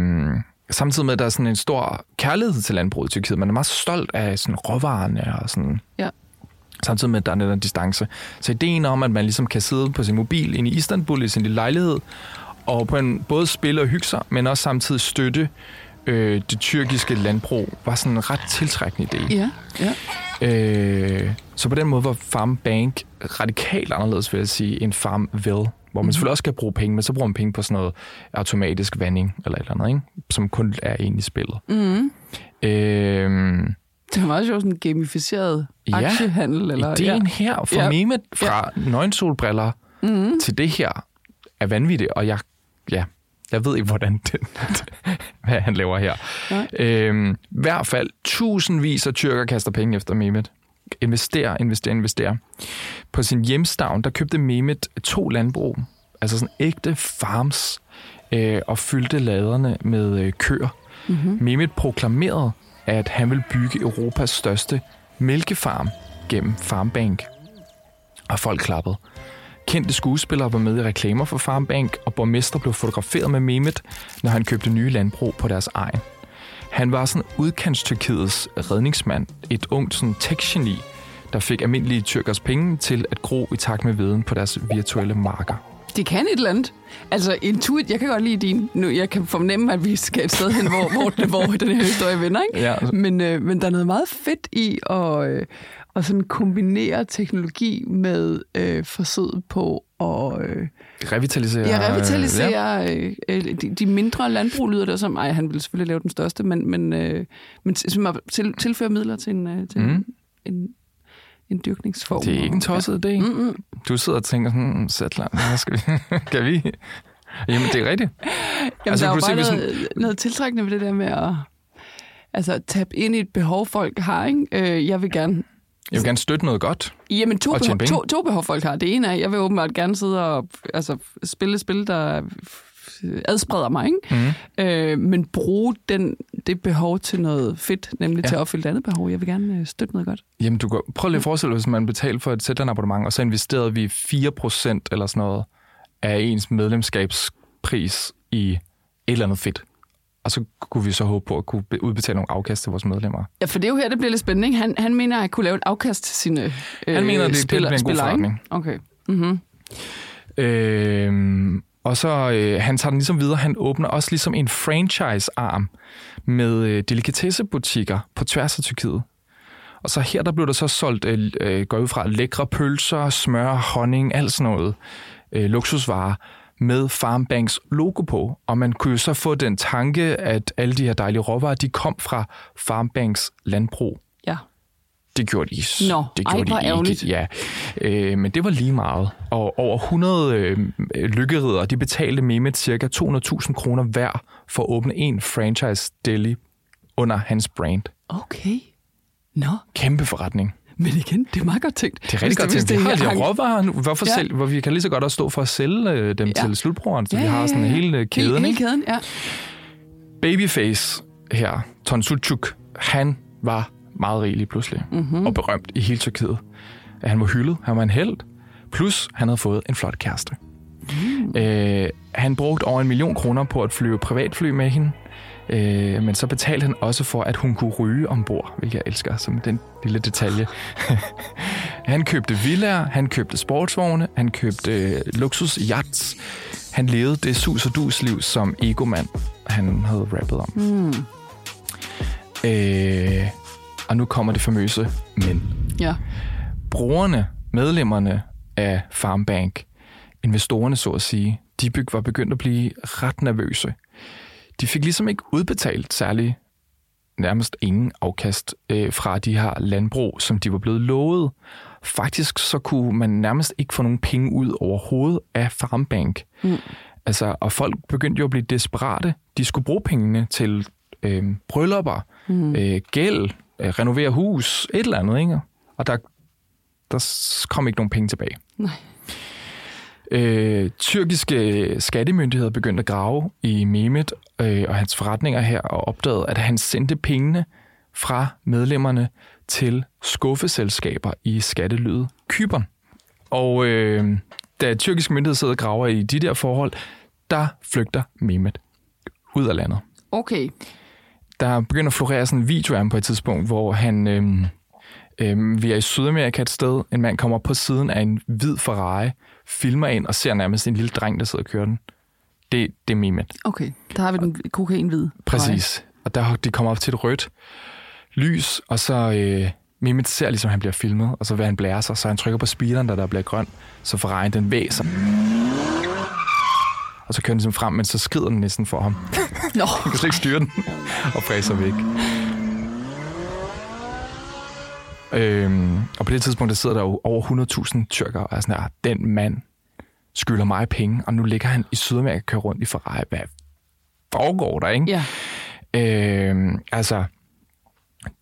samtidig 0.69 1.05
med, 1.05 1.13
at 1.13 1.19
der 1.19 1.25
er 1.25 1.29
sådan 1.29 1.47
en 1.47 1.55
stor 1.55 2.05
kærlighed 2.17 2.61
til 2.61 2.75
landbruget 2.75 3.09
i 3.09 3.11
Tyrkiet. 3.11 3.39
Man 3.39 3.49
er 3.49 3.53
meget 3.53 3.65
stolt 3.65 4.11
af 4.13 4.39
sådan 4.39 4.55
råvarerne 4.55 5.35
og 5.41 5.49
sådan... 5.49 5.79
Ja 5.99 6.09
samtidig 6.83 7.11
med, 7.11 7.17
at 7.17 7.25
der 7.25 7.31
er 7.31 7.35
den 7.35 7.59
distance. 7.59 8.07
Så 8.41 8.51
ideen 8.51 8.85
om, 8.85 9.03
at 9.03 9.11
man 9.11 9.23
ligesom 9.23 9.47
kan 9.47 9.61
sidde 9.61 9.91
på 9.91 10.03
sin 10.03 10.15
mobil 10.15 10.55
inde 10.55 10.69
i 10.69 10.73
Istanbul 10.73 11.23
i 11.23 11.27
sin 11.27 11.41
lille 11.41 11.55
lejlighed, 11.55 11.97
og 12.65 12.87
på 12.87 12.97
en, 12.97 13.19
både 13.27 13.47
spille 13.47 13.81
og 13.81 13.87
hygge 13.87 14.07
sig, 14.07 14.21
men 14.29 14.47
også 14.47 14.63
samtidig 14.63 15.01
støtte 15.01 15.49
øh, 16.07 16.41
det 16.49 16.59
tyrkiske 16.59 17.15
landbrug, 17.15 17.69
var 17.85 17.95
sådan 17.95 18.11
en 18.11 18.29
ret 18.29 18.41
tiltrækkende 18.49 19.09
idé. 19.13 19.35
Ja, 19.35 19.49
ja. 19.79 19.93
Øh, 20.41 21.31
så 21.55 21.69
på 21.69 21.75
den 21.75 21.87
måde 21.87 22.03
var 22.03 22.13
Farm 22.13 22.57
Bank 22.57 23.03
radikalt 23.21 23.93
anderledes, 23.93 24.33
vil 24.33 24.37
jeg 24.37 24.49
sige, 24.49 24.83
end 24.83 24.93
Farmville, 24.93 25.69
hvor 25.91 26.01
man 26.01 26.05
mm. 26.05 26.11
selvfølgelig 26.11 26.31
også 26.31 26.41
skal 26.41 26.53
bruge 26.53 26.73
penge, 26.73 26.95
men 26.95 27.03
så 27.03 27.13
bruger 27.13 27.27
man 27.27 27.33
penge 27.33 27.53
på 27.53 27.61
sådan 27.61 27.75
noget 27.75 27.93
automatisk 28.33 28.99
vanding 28.99 29.35
eller 29.45 29.57
et 29.57 29.61
eller 29.61 29.73
andet, 29.73 29.87
ikke? 29.87 30.01
som 30.29 30.49
kun 30.49 30.73
er 30.83 30.95
i 30.99 31.21
spillet. 31.21 31.57
Mm. 31.69 32.11
Øh, 32.63 33.67
det 34.13 34.21
var 34.21 34.27
meget 34.27 34.45
sjovt, 34.45 34.61
sådan 34.61 34.77
gamificeret 34.77 35.67
ja, 35.87 36.05
aktiehandel. 36.05 36.71
Eller, 36.71 36.91
ideen 36.91 37.27
ja. 37.27 37.29
her 37.29 37.65
fra 37.65 37.83
ja. 37.83 37.89
Mehmet, 37.89 38.21
fra 38.33 38.71
ja. 38.77 38.89
nøgensolbriller 38.89 39.71
mm-hmm. 40.01 40.39
til 40.39 40.57
det 40.57 40.69
her, 40.69 41.05
er 41.59 41.67
vanvittigt, 41.67 42.11
og 42.11 42.27
jeg, 42.27 42.39
ja, 42.91 43.03
jeg 43.51 43.65
ved 43.65 43.75
ikke, 43.75 43.85
hvordan 43.85 44.21
den, 44.31 44.39
hvad 45.45 45.59
han 45.59 45.73
laver 45.73 45.97
her. 45.97 46.15
Ja. 46.51 46.65
Øhm, 46.79 47.31
I 47.31 47.35
hvert 47.51 47.87
fald 47.87 48.09
tusindvis 48.23 49.07
af 49.07 49.13
tyrker 49.13 49.45
kaster 49.45 49.71
penge 49.71 49.97
efter 49.97 50.13
Mehmet. 50.13 50.51
Invester, 51.01 51.57
invester, 51.59 51.91
invester. 51.91 52.35
På 53.11 53.23
sin 53.23 53.45
hjemstavn, 53.45 54.01
der 54.01 54.09
købte 54.09 54.37
Mehmet 54.37 54.87
to 55.03 55.29
landbrug, 55.29 55.77
altså 56.21 56.39
sådan 56.39 56.53
ægte 56.59 56.95
farms, 56.95 57.79
øh, 58.31 58.61
og 58.67 58.77
fyldte 58.77 59.19
laderne 59.19 59.77
med 59.81 60.19
øh, 60.19 60.33
køer. 60.33 60.77
Mm-hmm. 61.07 61.37
Mehmet 61.41 61.71
proklamerede, 61.71 62.51
at 62.85 63.09
han 63.09 63.29
vil 63.29 63.43
bygge 63.51 63.81
Europas 63.81 64.29
største 64.29 64.81
mælkefarm 65.19 65.89
gennem 66.29 66.55
Farmbank. 66.55 67.23
Og 68.29 68.39
folk 68.39 68.59
klappede. 68.59 68.95
Kendte 69.67 69.93
skuespillere 69.93 70.53
var 70.53 70.59
med 70.59 70.77
i 70.77 70.83
reklamer 70.83 71.25
for 71.25 71.37
Farmbank, 71.37 71.97
og 72.05 72.13
borgmester 72.13 72.59
blev 72.59 72.73
fotograferet 72.73 73.31
med 73.31 73.39
Mehmet, 73.39 73.81
når 74.23 74.31
han 74.31 74.45
købte 74.45 74.69
nye 74.69 74.89
landbrug 74.89 75.35
på 75.35 75.47
deres 75.47 75.69
egen. 75.73 75.99
Han 76.71 76.91
var 76.91 77.05
sådan 77.05 77.27
udkantstyrkiets 77.37 78.47
redningsmand, 78.57 79.27
et 79.49 79.65
ungt 79.69 79.93
sådan 79.93 80.15
tech-geni, 80.19 80.81
der 81.33 81.39
fik 81.39 81.61
almindelige 81.61 82.01
tyrkers 82.01 82.39
penge 82.39 82.77
til 82.77 83.05
at 83.11 83.21
gro 83.21 83.47
i 83.53 83.57
takt 83.57 83.85
med 83.85 83.93
viden 83.93 84.23
på 84.23 84.35
deres 84.35 84.59
virtuelle 84.75 85.15
marker. 85.15 85.72
Det 85.95 86.05
kan 86.05 86.25
et 86.25 86.37
eller 86.37 86.49
andet. 86.49 86.73
Altså, 87.11 87.37
intuit, 87.41 87.89
jeg 87.89 87.99
kan 87.99 88.09
godt 88.09 88.23
lide 88.23 88.37
din... 88.37 88.69
Nu, 88.73 88.89
jeg 88.89 89.09
kan 89.09 89.25
fornemme, 89.25 89.73
at 89.73 89.85
vi 89.85 89.95
skal 89.95 90.25
et 90.25 90.31
sted 90.31 90.51
hen, 90.51 90.67
hvor, 90.69 90.91
hvor, 90.91 91.27
hvor 91.47 91.57
den 91.57 91.67
her 91.67 91.83
historie 91.83 92.19
vender, 92.19 92.41
ikke? 92.53 92.67
Ja. 92.67 92.75
Men, 92.93 93.21
øh, 93.21 93.41
men 93.41 93.61
der 93.61 93.67
er 93.67 93.71
noget 93.71 93.87
meget 93.87 94.07
fedt 94.07 94.47
i 94.51 94.79
at, 94.89 95.29
øh, 95.29 95.45
at 95.95 96.05
sådan 96.05 96.23
kombinere 96.23 97.05
teknologi 97.05 97.83
med 97.87 98.41
øh, 98.55 98.85
forsøget 98.85 99.43
på 99.49 99.83
at... 99.99 100.49
Øh, 100.49 100.67
revitalisere... 101.11 101.67
Ja, 101.67 101.91
revitalisere 101.91 102.81
ja. 102.81 102.95
Øh, 102.95 103.13
øh, 103.29 103.43
de, 103.43 103.75
de 103.75 103.85
mindre 103.85 104.31
landbrug, 104.31 104.69
lyder 104.69 104.85
det 104.85 104.99
som. 104.99 105.15
Ej, 105.15 105.31
han 105.31 105.49
ville 105.49 105.61
selvfølgelig 105.61 105.87
lave 105.87 105.99
den 105.99 106.09
største, 106.09 106.43
men, 106.43 106.69
men, 106.69 106.93
øh, 106.93 107.25
men 107.63 107.75
til, 107.75 108.53
tilføre 108.53 108.89
midler 108.89 109.15
til 109.15 109.35
en, 109.35 109.47
øh, 109.47 109.67
til 109.67 109.81
mm. 109.81 109.89
en, 109.89 110.05
en 110.45 110.67
en 111.53 111.61
dyrkningsform. 111.65 112.21
Det 112.21 112.39
er 112.39 112.43
ikke 112.43 112.55
en 112.55 112.61
tosset 112.61 113.05
idé. 113.05 113.19
Mm-mm. 113.19 113.55
Du 113.87 113.97
sidder 113.97 114.19
og 114.19 114.23
tænker 114.23 114.51
sådan, 114.51 114.71
hmm, 114.71 114.89
Sætland, 114.89 115.31
hvad 115.31 115.57
skal 115.57 115.73
vi, 115.73 115.81
kan 116.31 116.45
vi? 116.45 116.71
Jamen, 117.47 117.67
det 117.73 117.81
er 117.81 117.89
rigtigt. 117.89 118.09
Jamen, 118.21 118.71
altså, 118.85 119.05
der 119.05 119.11
er 119.11 119.15
jo 119.15 119.21
bare 119.21 119.35
noget, 119.35 119.45
sådan... 119.45 119.87
noget 119.95 120.17
tiltrækkende 120.17 120.63
ved 120.65 120.71
det 120.71 120.81
der 120.81 120.93
med 120.93 121.05
at 121.05 121.33
altså, 122.33 122.61
tabe 122.67 122.95
ind 122.95 123.15
i 123.15 123.19
et 123.19 123.29
behov, 123.33 123.65
folk 123.65 123.99
har. 123.99 124.25
Ikke? 124.25 124.47
Øh, 124.51 124.87
jeg 124.87 125.01
vil 125.01 125.11
gerne 125.11 125.43
jeg 125.91 125.99
vil 125.99 126.05
gerne 126.05 126.17
støtte 126.17 126.45
noget 126.45 126.61
godt. 126.61 126.93
Jamen, 127.09 127.39
to, 127.39 127.51
behov, 127.51 127.77
to, 127.87 128.05
to 128.05 128.21
behov 128.21 128.43
folk 128.43 128.63
har. 128.63 128.75
Det 128.75 128.95
ene 128.95 129.07
er, 129.07 129.11
jeg 129.11 129.31
vil 129.31 129.39
åbenbart 129.39 129.73
gerne 129.73 129.95
sidde 129.95 130.25
og 130.25 130.47
altså, 130.73 130.97
spille 131.23 131.59
spil, 131.59 131.87
der 131.87 132.21
adspreder 133.25 133.69
mig, 133.69 133.85
ikke? 133.85 134.33
Mm. 134.57 134.63
Øh, 134.63 134.99
men 134.99 135.25
bruge 135.25 135.75
den, 135.89 136.15
det 136.47 136.61
behov 136.61 136.99
til 136.99 137.21
noget 137.21 137.59
fedt, 137.59 137.89
nemlig 137.99 138.23
ja. 138.23 138.27
til 138.27 138.35
at 138.35 138.41
opfylde 138.41 138.61
et 138.61 138.69
andet 138.69 138.83
behov. 138.83 139.09
Jeg 139.09 139.19
vil 139.21 139.27
gerne 139.27 139.59
øh, 139.59 139.65
støtte 139.65 139.93
noget 139.93 140.07
godt. 140.07 140.23
Jamen, 140.41 140.59
du 140.59 140.69
kan 140.69 140.79
prøv 140.95 141.09
lige 141.09 141.17
at 141.17 141.23
forestille 141.23 141.51
dig, 141.51 141.55
hvis 141.55 141.67
man 141.67 141.85
betaler 141.85 142.19
for 142.19 142.31
et 142.31 142.59
abonnement, 142.59 143.05
og 143.05 143.13
så 143.13 143.21
investerede 143.21 143.73
vi 143.73 143.85
4% 143.85 144.79
eller 144.91 145.05
sådan 145.05 145.19
noget 145.21 145.43
af 146.01 146.19
ens 146.19 146.51
medlemskabspris 146.51 148.13
i 148.31 148.51
et 148.51 148.59
eller 149.07 149.25
andet 149.25 149.39
fedt. 149.39 149.63
Og 150.23 150.31
så 150.31 150.43
kunne 150.59 150.83
vi 150.83 150.91
så 150.91 151.03
håbe 151.03 151.25
på 151.25 151.37
at 151.37 151.45
kunne 151.45 151.63
udbetale 151.81 152.15
nogle 152.15 152.31
afkast 152.31 152.63
til 152.63 152.69
vores 152.69 152.85
medlemmer. 152.85 153.23
Ja, 153.41 153.45
for 153.45 153.59
det 153.59 153.67
er 153.67 153.69
jo 153.69 153.75
her, 153.75 153.89
det 153.89 153.97
bliver 153.97 154.09
lidt 154.09 154.19
spændende. 154.19 154.47
Ikke? 154.47 154.57
Han, 154.57 154.75
han 154.77 154.95
mener 154.95 155.19
at 155.19 155.31
kunne 155.31 155.43
lave 155.43 155.55
et 155.55 155.63
afkast 155.65 156.03
til 156.03 156.15
sine 156.15 156.53
øh, 156.87 156.95
Han 156.95 157.05
mener, 157.05 157.27
det, 157.27 157.37
spiller, 157.37 157.69
det 157.69 157.85
bliver 157.85 157.93
en 157.93 157.97
god 157.97 158.05
forretning. 158.05 158.41
Okay. 158.49 158.79
Mm-hmm. 159.07 159.39
Øh, 160.37 161.61
og 161.83 161.97
så 161.97 162.31
øh, 162.31 162.61
han 162.61 162.77
tager 162.77 162.89
den 162.89 162.99
ligesom 162.99 163.19
videre. 163.19 163.35
Han 163.35 163.55
åbner 163.57 163.87
også 163.87 164.11
ligesom 164.11 164.33
en 164.33 164.47
franchise-arm 164.47 165.69
med 166.25 166.63
øh, 166.63 166.83
delikatessebutikker 166.89 167.99
på 168.15 168.25
tværs 168.25 168.59
af 168.59 168.63
Tyrkiet. 168.63 169.01
Og 169.83 169.89
så 169.89 170.01
her 170.01 170.21
der 170.21 170.31
blev 170.31 170.47
der 170.47 170.53
så 170.53 170.67
solgt, 170.67 171.05
øh, 171.05 171.31
øh, 171.41 171.65
går 171.65 171.77
ud 171.77 171.87
fra, 171.87 172.07
lækre 172.07 172.47
pølser, 172.47 173.09
smør, 173.09 173.53
honning, 173.53 174.15
alt 174.15 174.31
sådan 174.31 174.51
noget, 174.51 174.75
øh, 175.31 175.45
luksusvarer 175.45 176.13
med 176.59 176.89
Farmbanks 176.89 177.59
logo 177.71 178.01
på. 178.01 178.39
Og 178.47 178.57
man 178.57 178.73
kunne 178.73 178.91
jo 178.91 178.97
så 178.97 179.13
få 179.13 179.35
den 179.35 179.57
tanke, 179.57 180.03
at 180.03 180.53
alle 180.57 180.75
de 180.75 180.85
her 180.85 180.93
dejlige 180.93 181.21
råvarer, 181.21 181.55
de 181.55 181.69
kom 181.69 181.95
fra 181.99 182.25
Farmbanks 182.57 183.31
landbrug. 183.45 184.02
Det 185.17 185.29
gjorde 185.29 185.55
de, 185.55 185.61
Nå, 185.89 186.03
det 186.17 186.27
gjorde 186.27 186.51
ej, 186.51 186.59
de 186.59 186.63
ikke. 186.63 186.69
Ærgerligt. 186.69 187.03
Ja. 187.03 187.25
Øh, 187.81 188.17
men 188.17 188.31
det 188.31 188.43
var 188.43 188.49
lige 188.49 188.73
meget. 188.73 189.09
Og 189.31 189.59
over 189.59 189.77
100 189.77 190.35
øh, 190.35 190.57
lykkeridder, 190.95 191.65
de 191.65 191.77
betalte 191.77 192.21
Mehmet 192.21 192.57
cirka 192.57 192.87
200.000 192.95 193.53
kroner 193.53 193.83
hver 193.83 194.23
for 194.49 194.63
at 194.63 194.69
åbne 194.69 194.95
en 194.95 195.21
franchise 195.21 195.91
deli 196.05 196.35
under 196.97 197.17
hans 197.17 197.49
brand. 197.49 197.81
Okay. 198.09 198.59
Nå. 199.35 199.47
Kæmpe 199.75 200.05
forretning. 200.05 200.53
Men 200.77 200.87
igen, 200.87 201.27
det 201.33 201.41
er 201.41 201.45
meget 201.45 201.61
godt 201.61 201.75
tænkt. 201.75 202.03
Det 202.03 202.13
er 202.13 202.23
rigtig 202.23 202.37
godt 202.37 202.49
tænkt. 202.49 202.71
Vi 202.71 202.89
har 202.89 202.95
de 202.95 203.25
råvarer 203.25 203.61
nu. 203.61 203.71
Hvorfor 203.71 204.05
ja. 204.09 204.15
selv, 204.15 204.33
hvor 204.35 204.45
vi 204.45 204.61
kan 204.61 204.73
lige 204.73 204.81
så 204.81 204.89
godt 204.89 205.03
også 205.03 205.15
stå 205.15 205.29
for 205.29 205.41
at 205.41 205.47
sælge 205.47 205.91
øh, 205.91 206.15
dem 206.17 206.27
ja. 206.27 206.33
til 206.33 206.55
slutbrugeren, 206.55 207.05
så 207.05 207.17
ja, 207.17 207.23
vi 207.23 207.27
har 207.27 207.47
sådan 207.47 207.63
en 207.63 207.69
hele 207.69 208.05
kæden. 208.05 208.31
Hele, 208.31 208.45
hele 208.45 208.57
kæden, 208.57 208.83
ja. 208.87 208.99
Babyface 210.21 211.03
her, 211.31 211.59
Tonsuchuk, 211.85 212.55
han 212.75 213.17
var 213.43 213.71
meget 213.95 214.21
rig 214.21 214.35
lige 214.37 214.45
pludselig, 214.45 214.83
mm-hmm. 214.91 215.25
og 215.25 215.33
berømt 215.33 215.71
i 215.75 215.79
hele 215.79 215.99
Tyrkiet. 215.99 216.37
At 217.01 217.09
han 217.09 217.19
var 217.19 217.25
hyldet, 217.25 217.57
han 217.63 217.77
var 217.77 217.83
en 217.83 217.89
held, 217.89 218.17
plus 218.71 219.07
han 219.13 219.27
havde 219.27 219.37
fået 219.37 219.61
en 219.69 219.75
flot 219.75 219.99
kæreste. 219.99 220.35
Mm. 220.81 221.37
Øh, 221.37 221.89
han 222.15 222.35
brugte 222.35 222.63
over 222.63 222.81
en 222.81 222.87
million 222.87 223.15
kroner 223.15 223.43
på 223.43 223.63
at 223.63 223.73
flyve 223.73 223.97
privatfly 223.97 224.49
med 224.49 224.69
hende. 224.69 224.91
Øh, 225.49 226.03
men 226.03 226.15
så 226.15 226.27
betalte 226.27 226.63
han 226.63 226.75
også 226.81 227.03
for, 227.03 227.23
at 227.23 227.35
hun 227.35 227.55
kunne 227.55 227.71
ryge 227.71 228.09
ombord, 228.09 228.53
hvilket 228.57 228.75
jeg 228.75 228.83
elsker 228.85 229.17
som 229.17 229.39
den 229.39 229.59
lille 229.83 229.99
detalje. 229.99 230.47
han 231.93 232.05
købte 232.05 232.33
villaer, 232.33 232.85
han 232.85 233.07
købte 233.07 233.37
sportsvogne, 233.37 234.07
han 234.17 234.31
købte 234.31 234.71
øh, 234.71 235.01
luksus 235.13 235.55
yachts. 235.55 236.15
Han 236.71 236.85
levede 236.85 237.15
det 237.15 237.35
sus 237.35 237.65
og 237.65 237.75
dus 237.75 238.01
liv 238.01 238.21
som 238.21 238.55
egomand, 238.61 239.07
han 239.47 239.85
havde 239.85 240.07
rappet 240.13 240.37
om. 240.39 240.49
Mm. 240.55 240.93
Øh, 242.49 243.27
og 243.89 243.97
nu 243.97 244.05
kommer 244.05 244.33
det 244.33 244.41
famøse 244.41 244.87
men. 245.17 245.53
Ja. 245.79 245.95
Brugerne, 246.71 247.27
medlemmerne 247.53 248.21
af 248.57 248.81
Farmbank, 248.91 249.63
investorerne 250.23 250.75
så 250.75 250.89
at 250.89 251.01
sige, 251.01 251.41
de 251.61 251.71
var 251.93 252.01
begyndt 252.01 252.31
at 252.31 252.37
blive 252.37 252.71
ret 252.83 253.21
nervøse. 253.21 253.73
De 254.61 254.67
fik 254.67 254.83
ligesom 254.83 255.07
ikke 255.07 255.23
udbetalt 255.31 255.93
særlig 255.93 256.37
nærmest 257.17 257.57
ingen 257.61 257.91
afkast 258.01 258.55
øh, 258.69 258.93
fra 258.93 259.19
de 259.19 259.37
her 259.39 259.53
landbrug, 259.59 260.21
som 260.21 260.37
de 260.37 260.51
var 260.51 260.57
blevet 260.57 260.81
lovet. 260.81 261.31
Faktisk 261.83 262.39
så 262.39 262.59
kunne 262.59 262.97
man 262.97 263.09
nærmest 263.09 263.53
ikke 263.57 263.73
få 263.73 263.83
nogen 263.83 263.97
penge 263.97 264.31
ud 264.31 264.57
overhovedet 264.61 265.19
af 265.33 265.51
Farmbank. 265.51 266.23
Mm. 266.43 266.57
Altså, 267.05 267.35
og 267.39 267.51
folk 267.51 267.75
begyndte 267.89 268.19
jo 268.19 268.25
at 268.25 268.31
blive 268.31 268.45
desperate. 268.49 269.13
De 269.37 269.45
skulle 269.45 269.65
bruge 269.65 269.81
pengene 269.85 270.27
til 270.29 270.67
øh, 271.03 271.23
bryllupper, 271.47 272.05
mm. 272.27 272.55
øh, 272.55 272.81
gæld, 272.91 273.29
øh, 273.59 273.69
renovere 273.69 274.09
hus, 274.09 274.67
et 274.73 274.79
eller 274.79 274.99
andet, 274.99 275.19
ikke? 275.19 275.39
Og 275.77 275.87
der, 275.87 275.97
der 276.91 277.45
kom 277.49 277.67
ikke 277.67 277.77
nogen 277.77 277.89
penge 277.89 278.07
tilbage. 278.07 278.37
Nej. 278.57 278.71
Øh, 280.11 280.69
tyrkiske 280.79 281.75
skattemyndigheder 281.81 282.51
begyndte 282.51 282.81
at 282.81 282.85
grave 282.85 283.29
i 283.41 283.65
Mehmet 283.65 284.13
øh, 284.41 284.65
og 284.67 284.75
hans 284.75 284.95
forretninger 284.95 285.41
her 285.41 285.61
og 285.61 285.87
opdagede, 285.87 286.25
at 286.27 286.37
han 286.37 286.57
sendte 286.57 286.95
pengene 286.95 287.45
fra 287.93 288.27
medlemmerne 288.43 289.09
til 289.47 289.85
skuffeselskaber 290.03 291.11
i 291.23 291.39
skattelyet 291.39 292.07
Kyberen. 292.27 292.67
Og 293.29 293.65
øh, 293.65 294.17
da 294.61 294.73
tyrkiske 294.73 295.13
myndigheder 295.13 295.35
sidder 295.35 295.53
og 295.53 295.57
graver 295.57 295.87
i 295.87 296.03
de 296.03 296.19
der 296.19 296.33
forhold, 296.33 296.71
der 297.31 297.47
flygter 297.61 298.03
Mehmet 298.15 298.57
ud 299.35 299.47
af 299.47 299.55
landet. 299.55 299.79
Okay. 300.11 300.49
Der 301.43 301.61
begynder 301.61 301.89
at 301.89 301.93
florere 301.93 302.25
sådan 302.25 302.39
en 302.39 302.47
video 302.47 302.73
af 302.73 302.79
ham 302.79 302.89
på 302.89 302.97
et 302.97 303.03
tidspunkt, 303.03 303.47
hvor 303.47 303.71
han... 303.71 304.07
Øh, 304.07 304.23
øh, 305.19 305.63
vi 305.63 305.71
er 305.71 305.75
i 305.75 305.81
Sydamerika 305.81 306.41
et 306.41 306.49
sted. 306.49 306.83
En 306.91 307.01
mand 307.01 307.17
kommer 307.17 307.37
på 307.37 307.53
siden 307.53 307.89
af 307.89 308.01
en 308.01 308.21
hvid 308.27 308.57
Ferrari, 308.57 309.09
filmer 309.47 309.87
ind 309.87 310.07
og 310.07 310.15
ser 310.15 310.33
nærmest 310.33 310.67
en 310.67 310.73
lille 310.73 310.89
dreng, 310.89 311.19
der 311.19 311.25
sidder 311.25 311.43
og 311.43 311.49
kører 311.49 311.65
den. 311.65 311.79
Det, 312.51 312.71
det 312.87 312.93
er 312.93 312.97
Mehmet. 312.97 313.31
Okay, 313.45 313.71
der 313.95 314.03
har 314.03 314.11
vi 314.11 314.17
den 314.17 314.35
kokainhvid. 314.51 315.07
Præcis. 315.25 315.85
Og 316.05 316.15
der 316.15 316.35
de 316.35 316.49
kommer 316.49 316.71
op 316.71 316.79
til 316.79 316.93
et 316.93 317.03
rødt 317.03 317.29
lys, 318.13 318.61
og 318.67 318.79
så 318.79 318.93
øh, 318.93 319.51
Mehmet 319.79 320.07
ser 320.07 320.29
ligesom, 320.29 320.51
han 320.51 320.59
bliver 320.59 320.73
filmet, 320.73 321.15
og 321.19 321.25
så 321.25 321.35
vil 321.35 321.45
han 321.45 321.55
blære 321.55 321.81
sig, 321.81 321.97
så 321.97 322.07
han 322.07 322.17
trykker 322.17 322.37
på 322.37 322.45
speederen, 322.45 322.89
der 322.89 322.95
der 322.95 323.07
bliver 323.07 323.21
grøn, 323.21 323.47
så 323.83 323.97
Ferrari'en 323.97 324.29
den 324.29 324.51
væser. 324.51 324.83
Og 327.13 327.15
så 327.15 327.21
kører 327.21 327.33
den 327.33 327.37
ligesom 327.37 327.53
frem, 327.53 327.73
men 327.73 327.85
så 327.85 327.97
skrider 327.97 328.29
den 328.29 328.39
næsten 328.39 328.65
for 328.65 328.81
ham. 328.81 328.93
Nå. 329.55 329.65
Han 329.65 329.91
kan 329.91 329.97
slet 329.97 330.03
ikke 330.03 330.15
styre 330.15 330.39
den, 330.39 330.51
og 331.15 331.23
fræser 331.23 331.55
væk. 331.55 331.73
Øhm, 335.21 335.77
og 335.99 336.05
på 336.05 336.11
det 336.13 336.21
tidspunkt, 336.21 336.49
der 336.49 336.55
sidder 336.55 336.75
der 336.75 336.81
jo 336.81 337.01
over 337.03 337.21
100.000 337.81 337.85
tyrker, 337.89 338.19
og 338.19 338.37
er 338.37 338.41
sådan 338.41 338.55
her, 338.55 338.67
den 338.83 339.07
mand 339.07 339.37
skylder 340.13 340.45
mig 340.45 340.69
penge, 340.69 341.03
og 341.07 341.13
nu 341.13 341.23
ligger 341.23 341.47
han 341.47 341.65
i 341.71 341.75
Sydamerika 341.75 342.17
og 342.17 342.25
kører 342.25 342.41
rundt 342.41 342.61
i 342.61 342.65
Ferrari. 342.65 343.03
Hvad 343.09 343.19
foregår 344.13 344.59
der, 344.59 344.67
ikke? 344.67 344.85
Ja. 344.85 345.03
Øhm, 346.29 346.59
altså, 346.71 347.03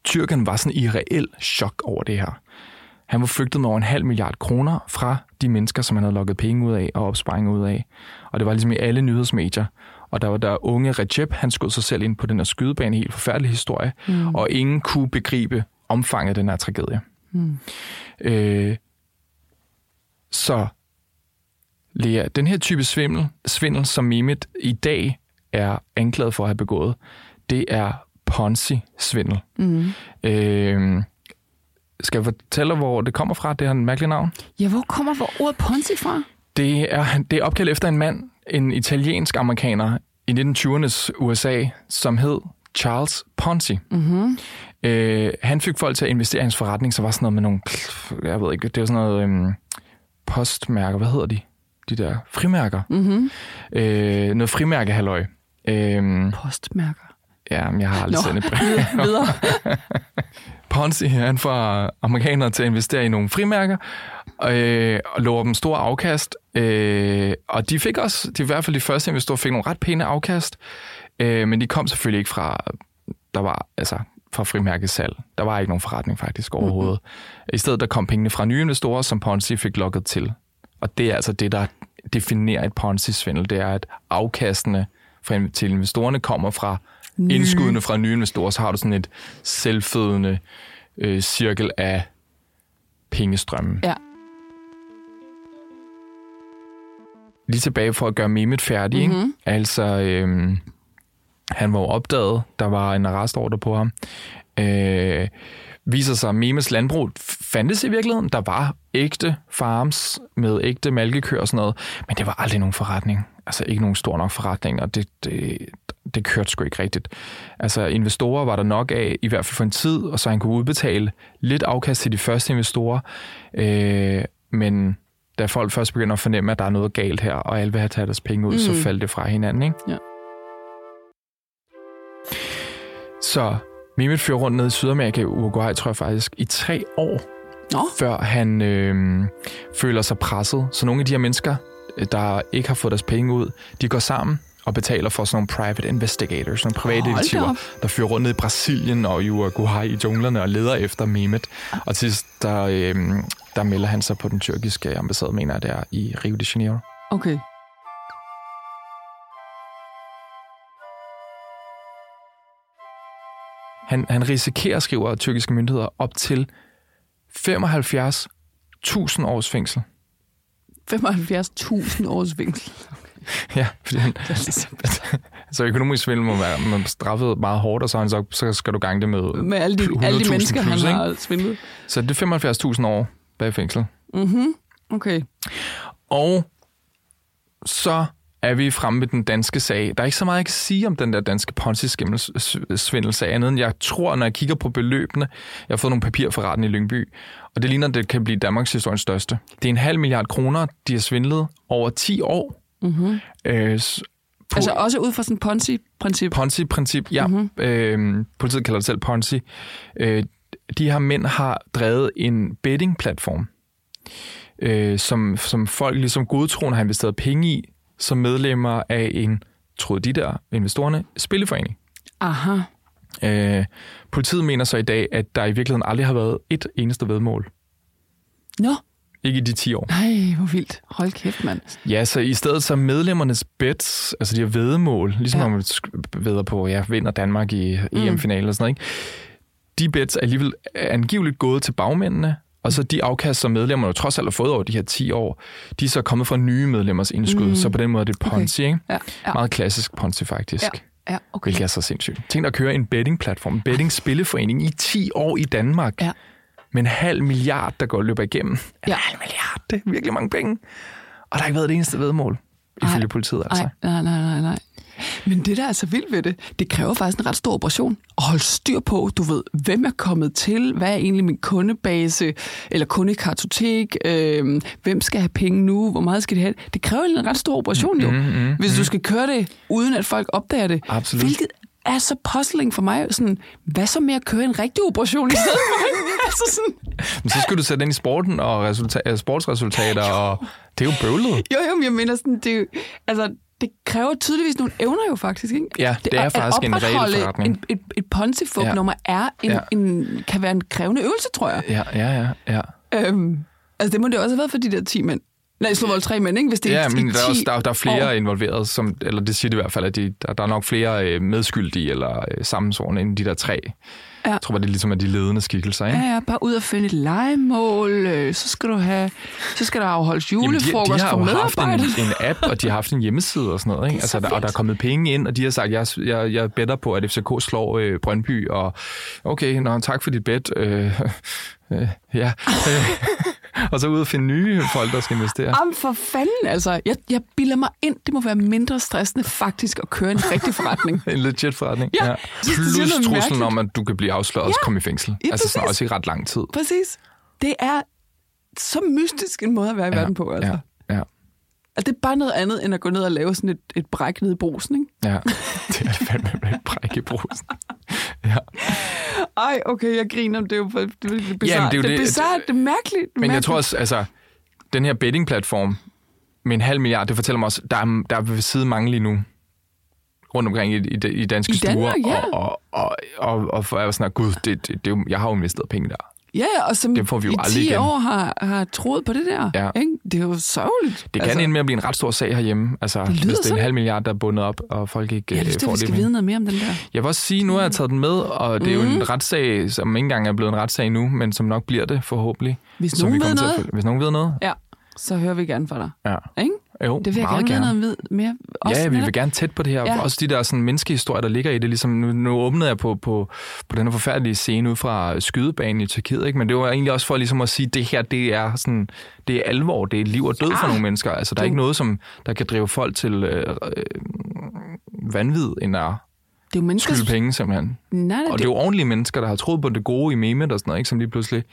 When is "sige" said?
190.54-190.88, 387.22-387.44, 407.50-407.66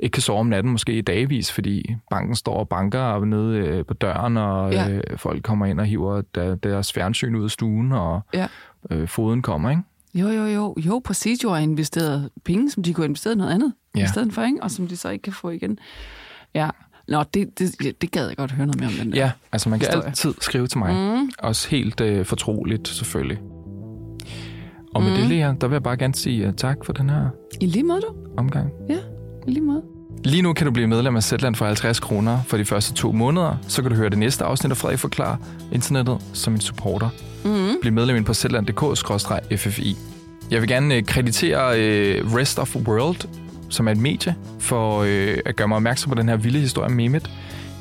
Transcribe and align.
ikke 0.00 0.12
kan 0.14 0.22
sove 0.22 0.40
om 0.40 0.46
natten, 0.46 0.72
måske 0.72 0.92
i 0.98 1.00
dagvis, 1.00 1.52
fordi 1.52 1.94
banken 2.10 2.34
står 2.36 2.54
og 2.54 2.68
banker 2.68 3.24
nede 3.24 3.58
øh, 3.58 3.84
på 3.86 3.94
døren, 3.94 4.36
og 4.36 4.72
Ja. 4.72 4.90
øh, 4.90 5.02
folk 5.16 5.42
kommer 5.42 5.66
ind 5.66 5.80
og 5.80 5.86
hiver 5.86 6.22
der, 6.34 6.54
deres 6.54 6.92
fjernsyn 6.92 7.34
ud 7.34 7.44
af 7.44 7.50
stuen, 7.50 7.92
og 7.92 8.20
Ja. 8.34 8.46
øh, 8.90 9.08
foden 9.08 9.42
kommer, 9.42 9.70
ikke? 9.70 9.82
Jo, 10.14 10.28
jo, 10.28 10.44
jo. 10.44 10.74
Jo, 10.86 11.00
præcis. 11.04 11.44
Jo 11.44 11.50
har 11.50 11.58
investeret 11.58 12.30
penge, 12.44 12.70
som 12.70 12.82
de 12.82 12.94
kunne 12.94 13.02
have 13.02 13.08
investeret 13.08 13.38
noget 13.38 13.50
andet 13.52 13.72
ja. 13.96 14.04
i 14.04 14.06
stedet 14.06 14.32
for, 14.32 14.42
ikke? 14.42 14.62
og 14.62 14.70
som 14.70 14.86
de 14.88 14.96
så 14.96 15.08
ikke 15.10 15.22
kan 15.22 15.32
få 15.32 15.50
igen. 15.50 15.78
Ja. 16.54 16.70
Nå, 17.08 17.22
det, 17.34 17.58
det, 17.58 18.02
det 18.02 18.10
gad 18.10 18.26
jeg 18.28 18.36
godt 18.36 18.50
høre 18.52 18.66
noget 18.66 18.80
mere 18.80 18.88
om 18.88 18.94
den 18.94 19.12
der. 19.12 19.18
Ja, 19.18 19.30
altså 19.52 19.68
man 19.68 19.78
kan 19.78 19.88
Historie. 19.88 20.06
altid 20.08 20.34
skrive 20.40 20.66
til 20.66 20.78
mig. 20.78 20.94
Mm. 21.22 21.30
Også 21.38 21.68
helt 21.70 22.00
øh, 22.00 22.24
fortroligt, 22.26 22.88
selvfølgelig. 22.88 23.38
Og 24.94 25.02
med 25.02 25.10
mm. 25.10 25.16
det, 25.16 25.28
Lea, 25.28 25.52
der 25.60 25.66
vil 25.68 25.74
jeg 25.74 25.82
bare 25.82 25.96
gerne 25.96 26.14
sige 26.14 26.48
uh, 26.48 26.54
tak 26.54 26.76
for 26.84 26.92
den 26.92 27.10
her 27.10 27.28
I 27.60 27.66
lige 27.66 27.82
måde, 27.84 28.00
du. 28.00 28.14
omgang. 28.36 28.70
Ja, 28.88 28.98
i 29.46 29.50
lige 29.50 29.64
måde. 29.64 29.82
Lige 30.24 30.42
nu 30.42 30.52
kan 30.52 30.66
du 30.66 30.72
blive 30.72 30.86
medlem 30.86 31.16
af 31.16 31.22
Zetland 31.22 31.54
for 31.54 31.64
50 31.64 32.00
kroner 32.00 32.38
for 32.46 32.56
de 32.56 32.64
første 32.64 32.94
to 32.94 33.12
måneder. 33.12 33.56
Så 33.68 33.82
kan 33.82 33.90
du 33.90 33.96
høre 33.96 34.10
det 34.10 34.18
næste 34.18 34.44
afsnit 34.44 34.70
af 34.70 34.76
Frederik 34.76 34.98
Forklar 34.98 35.38
internettet 35.72 36.18
som 36.32 36.54
en 36.54 36.60
supporter. 36.60 37.08
Mm. 37.44 37.76
Bliv 37.80 37.92
medlem 37.92 38.16
ind 38.16 38.24
på 38.24 38.34
zetland.dk-ffi. 38.34 39.96
Jeg 40.50 40.60
vil 40.60 40.68
gerne 40.68 40.94
øh, 40.94 41.04
kreditere 41.04 41.80
øh, 41.80 42.34
Rest 42.34 42.58
of 42.58 42.76
World, 42.76 43.28
som 43.70 43.88
er 43.88 43.92
et 43.92 43.98
medie, 43.98 44.34
for 44.58 45.02
øh, 45.02 45.38
at 45.44 45.56
gøre 45.56 45.68
mig 45.68 45.76
opmærksom 45.76 46.08
på 46.10 46.14
den 46.14 46.28
her 46.28 46.36
vilde 46.36 46.58
historie 46.58 46.86
om 46.86 46.92
Mehmet. 46.92 47.30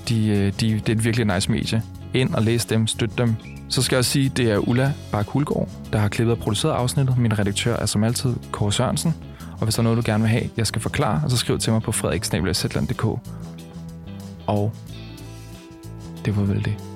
De, 0.09 0.27
øh, 0.27 0.37
de, 0.37 0.51
det 0.51 0.89
er 0.89 0.93
et 0.93 1.05
virkelig 1.05 1.25
nice 1.25 1.51
medie. 1.51 1.81
Ind 2.13 2.33
og 2.33 2.41
læs 2.43 2.65
dem, 2.65 2.87
støt 2.87 3.17
dem. 3.17 3.35
Så 3.69 3.81
skal 3.81 3.95
jeg 3.95 3.99
også 3.99 4.11
sige, 4.11 4.25
at 4.25 4.37
det 4.37 4.51
er 4.51 4.57
Ulla 4.57 4.93
Bak 5.11 5.27
Hulgaard, 5.27 5.69
der 5.93 5.99
har 5.99 6.07
klippet 6.07 6.35
og 6.35 6.39
produceret 6.39 6.73
afsnittet. 6.73 7.17
Min 7.17 7.39
redaktør 7.39 7.75
er 7.75 7.85
som 7.85 8.03
altid 8.03 8.35
Kåre 8.51 8.71
Sørensen. 8.71 9.13
Og 9.63 9.65
hvis 9.65 9.75
der 9.75 9.81
er 9.81 9.83
noget, 9.83 9.97
du 9.97 10.03
gerne 10.05 10.23
vil 10.23 10.29
have, 10.29 10.49
jeg 10.57 10.67
skal 10.67 10.81
forklare, 10.81 11.29
så 11.29 11.37
skriv 11.37 11.59
til 11.59 11.73
mig 11.73 11.81
på 11.81 11.91
frederiksnabel.dk. 11.91 13.05
Og 14.47 14.71
det 16.25 16.37
var 16.37 16.43
vel 16.43 16.65
det. 16.65 16.92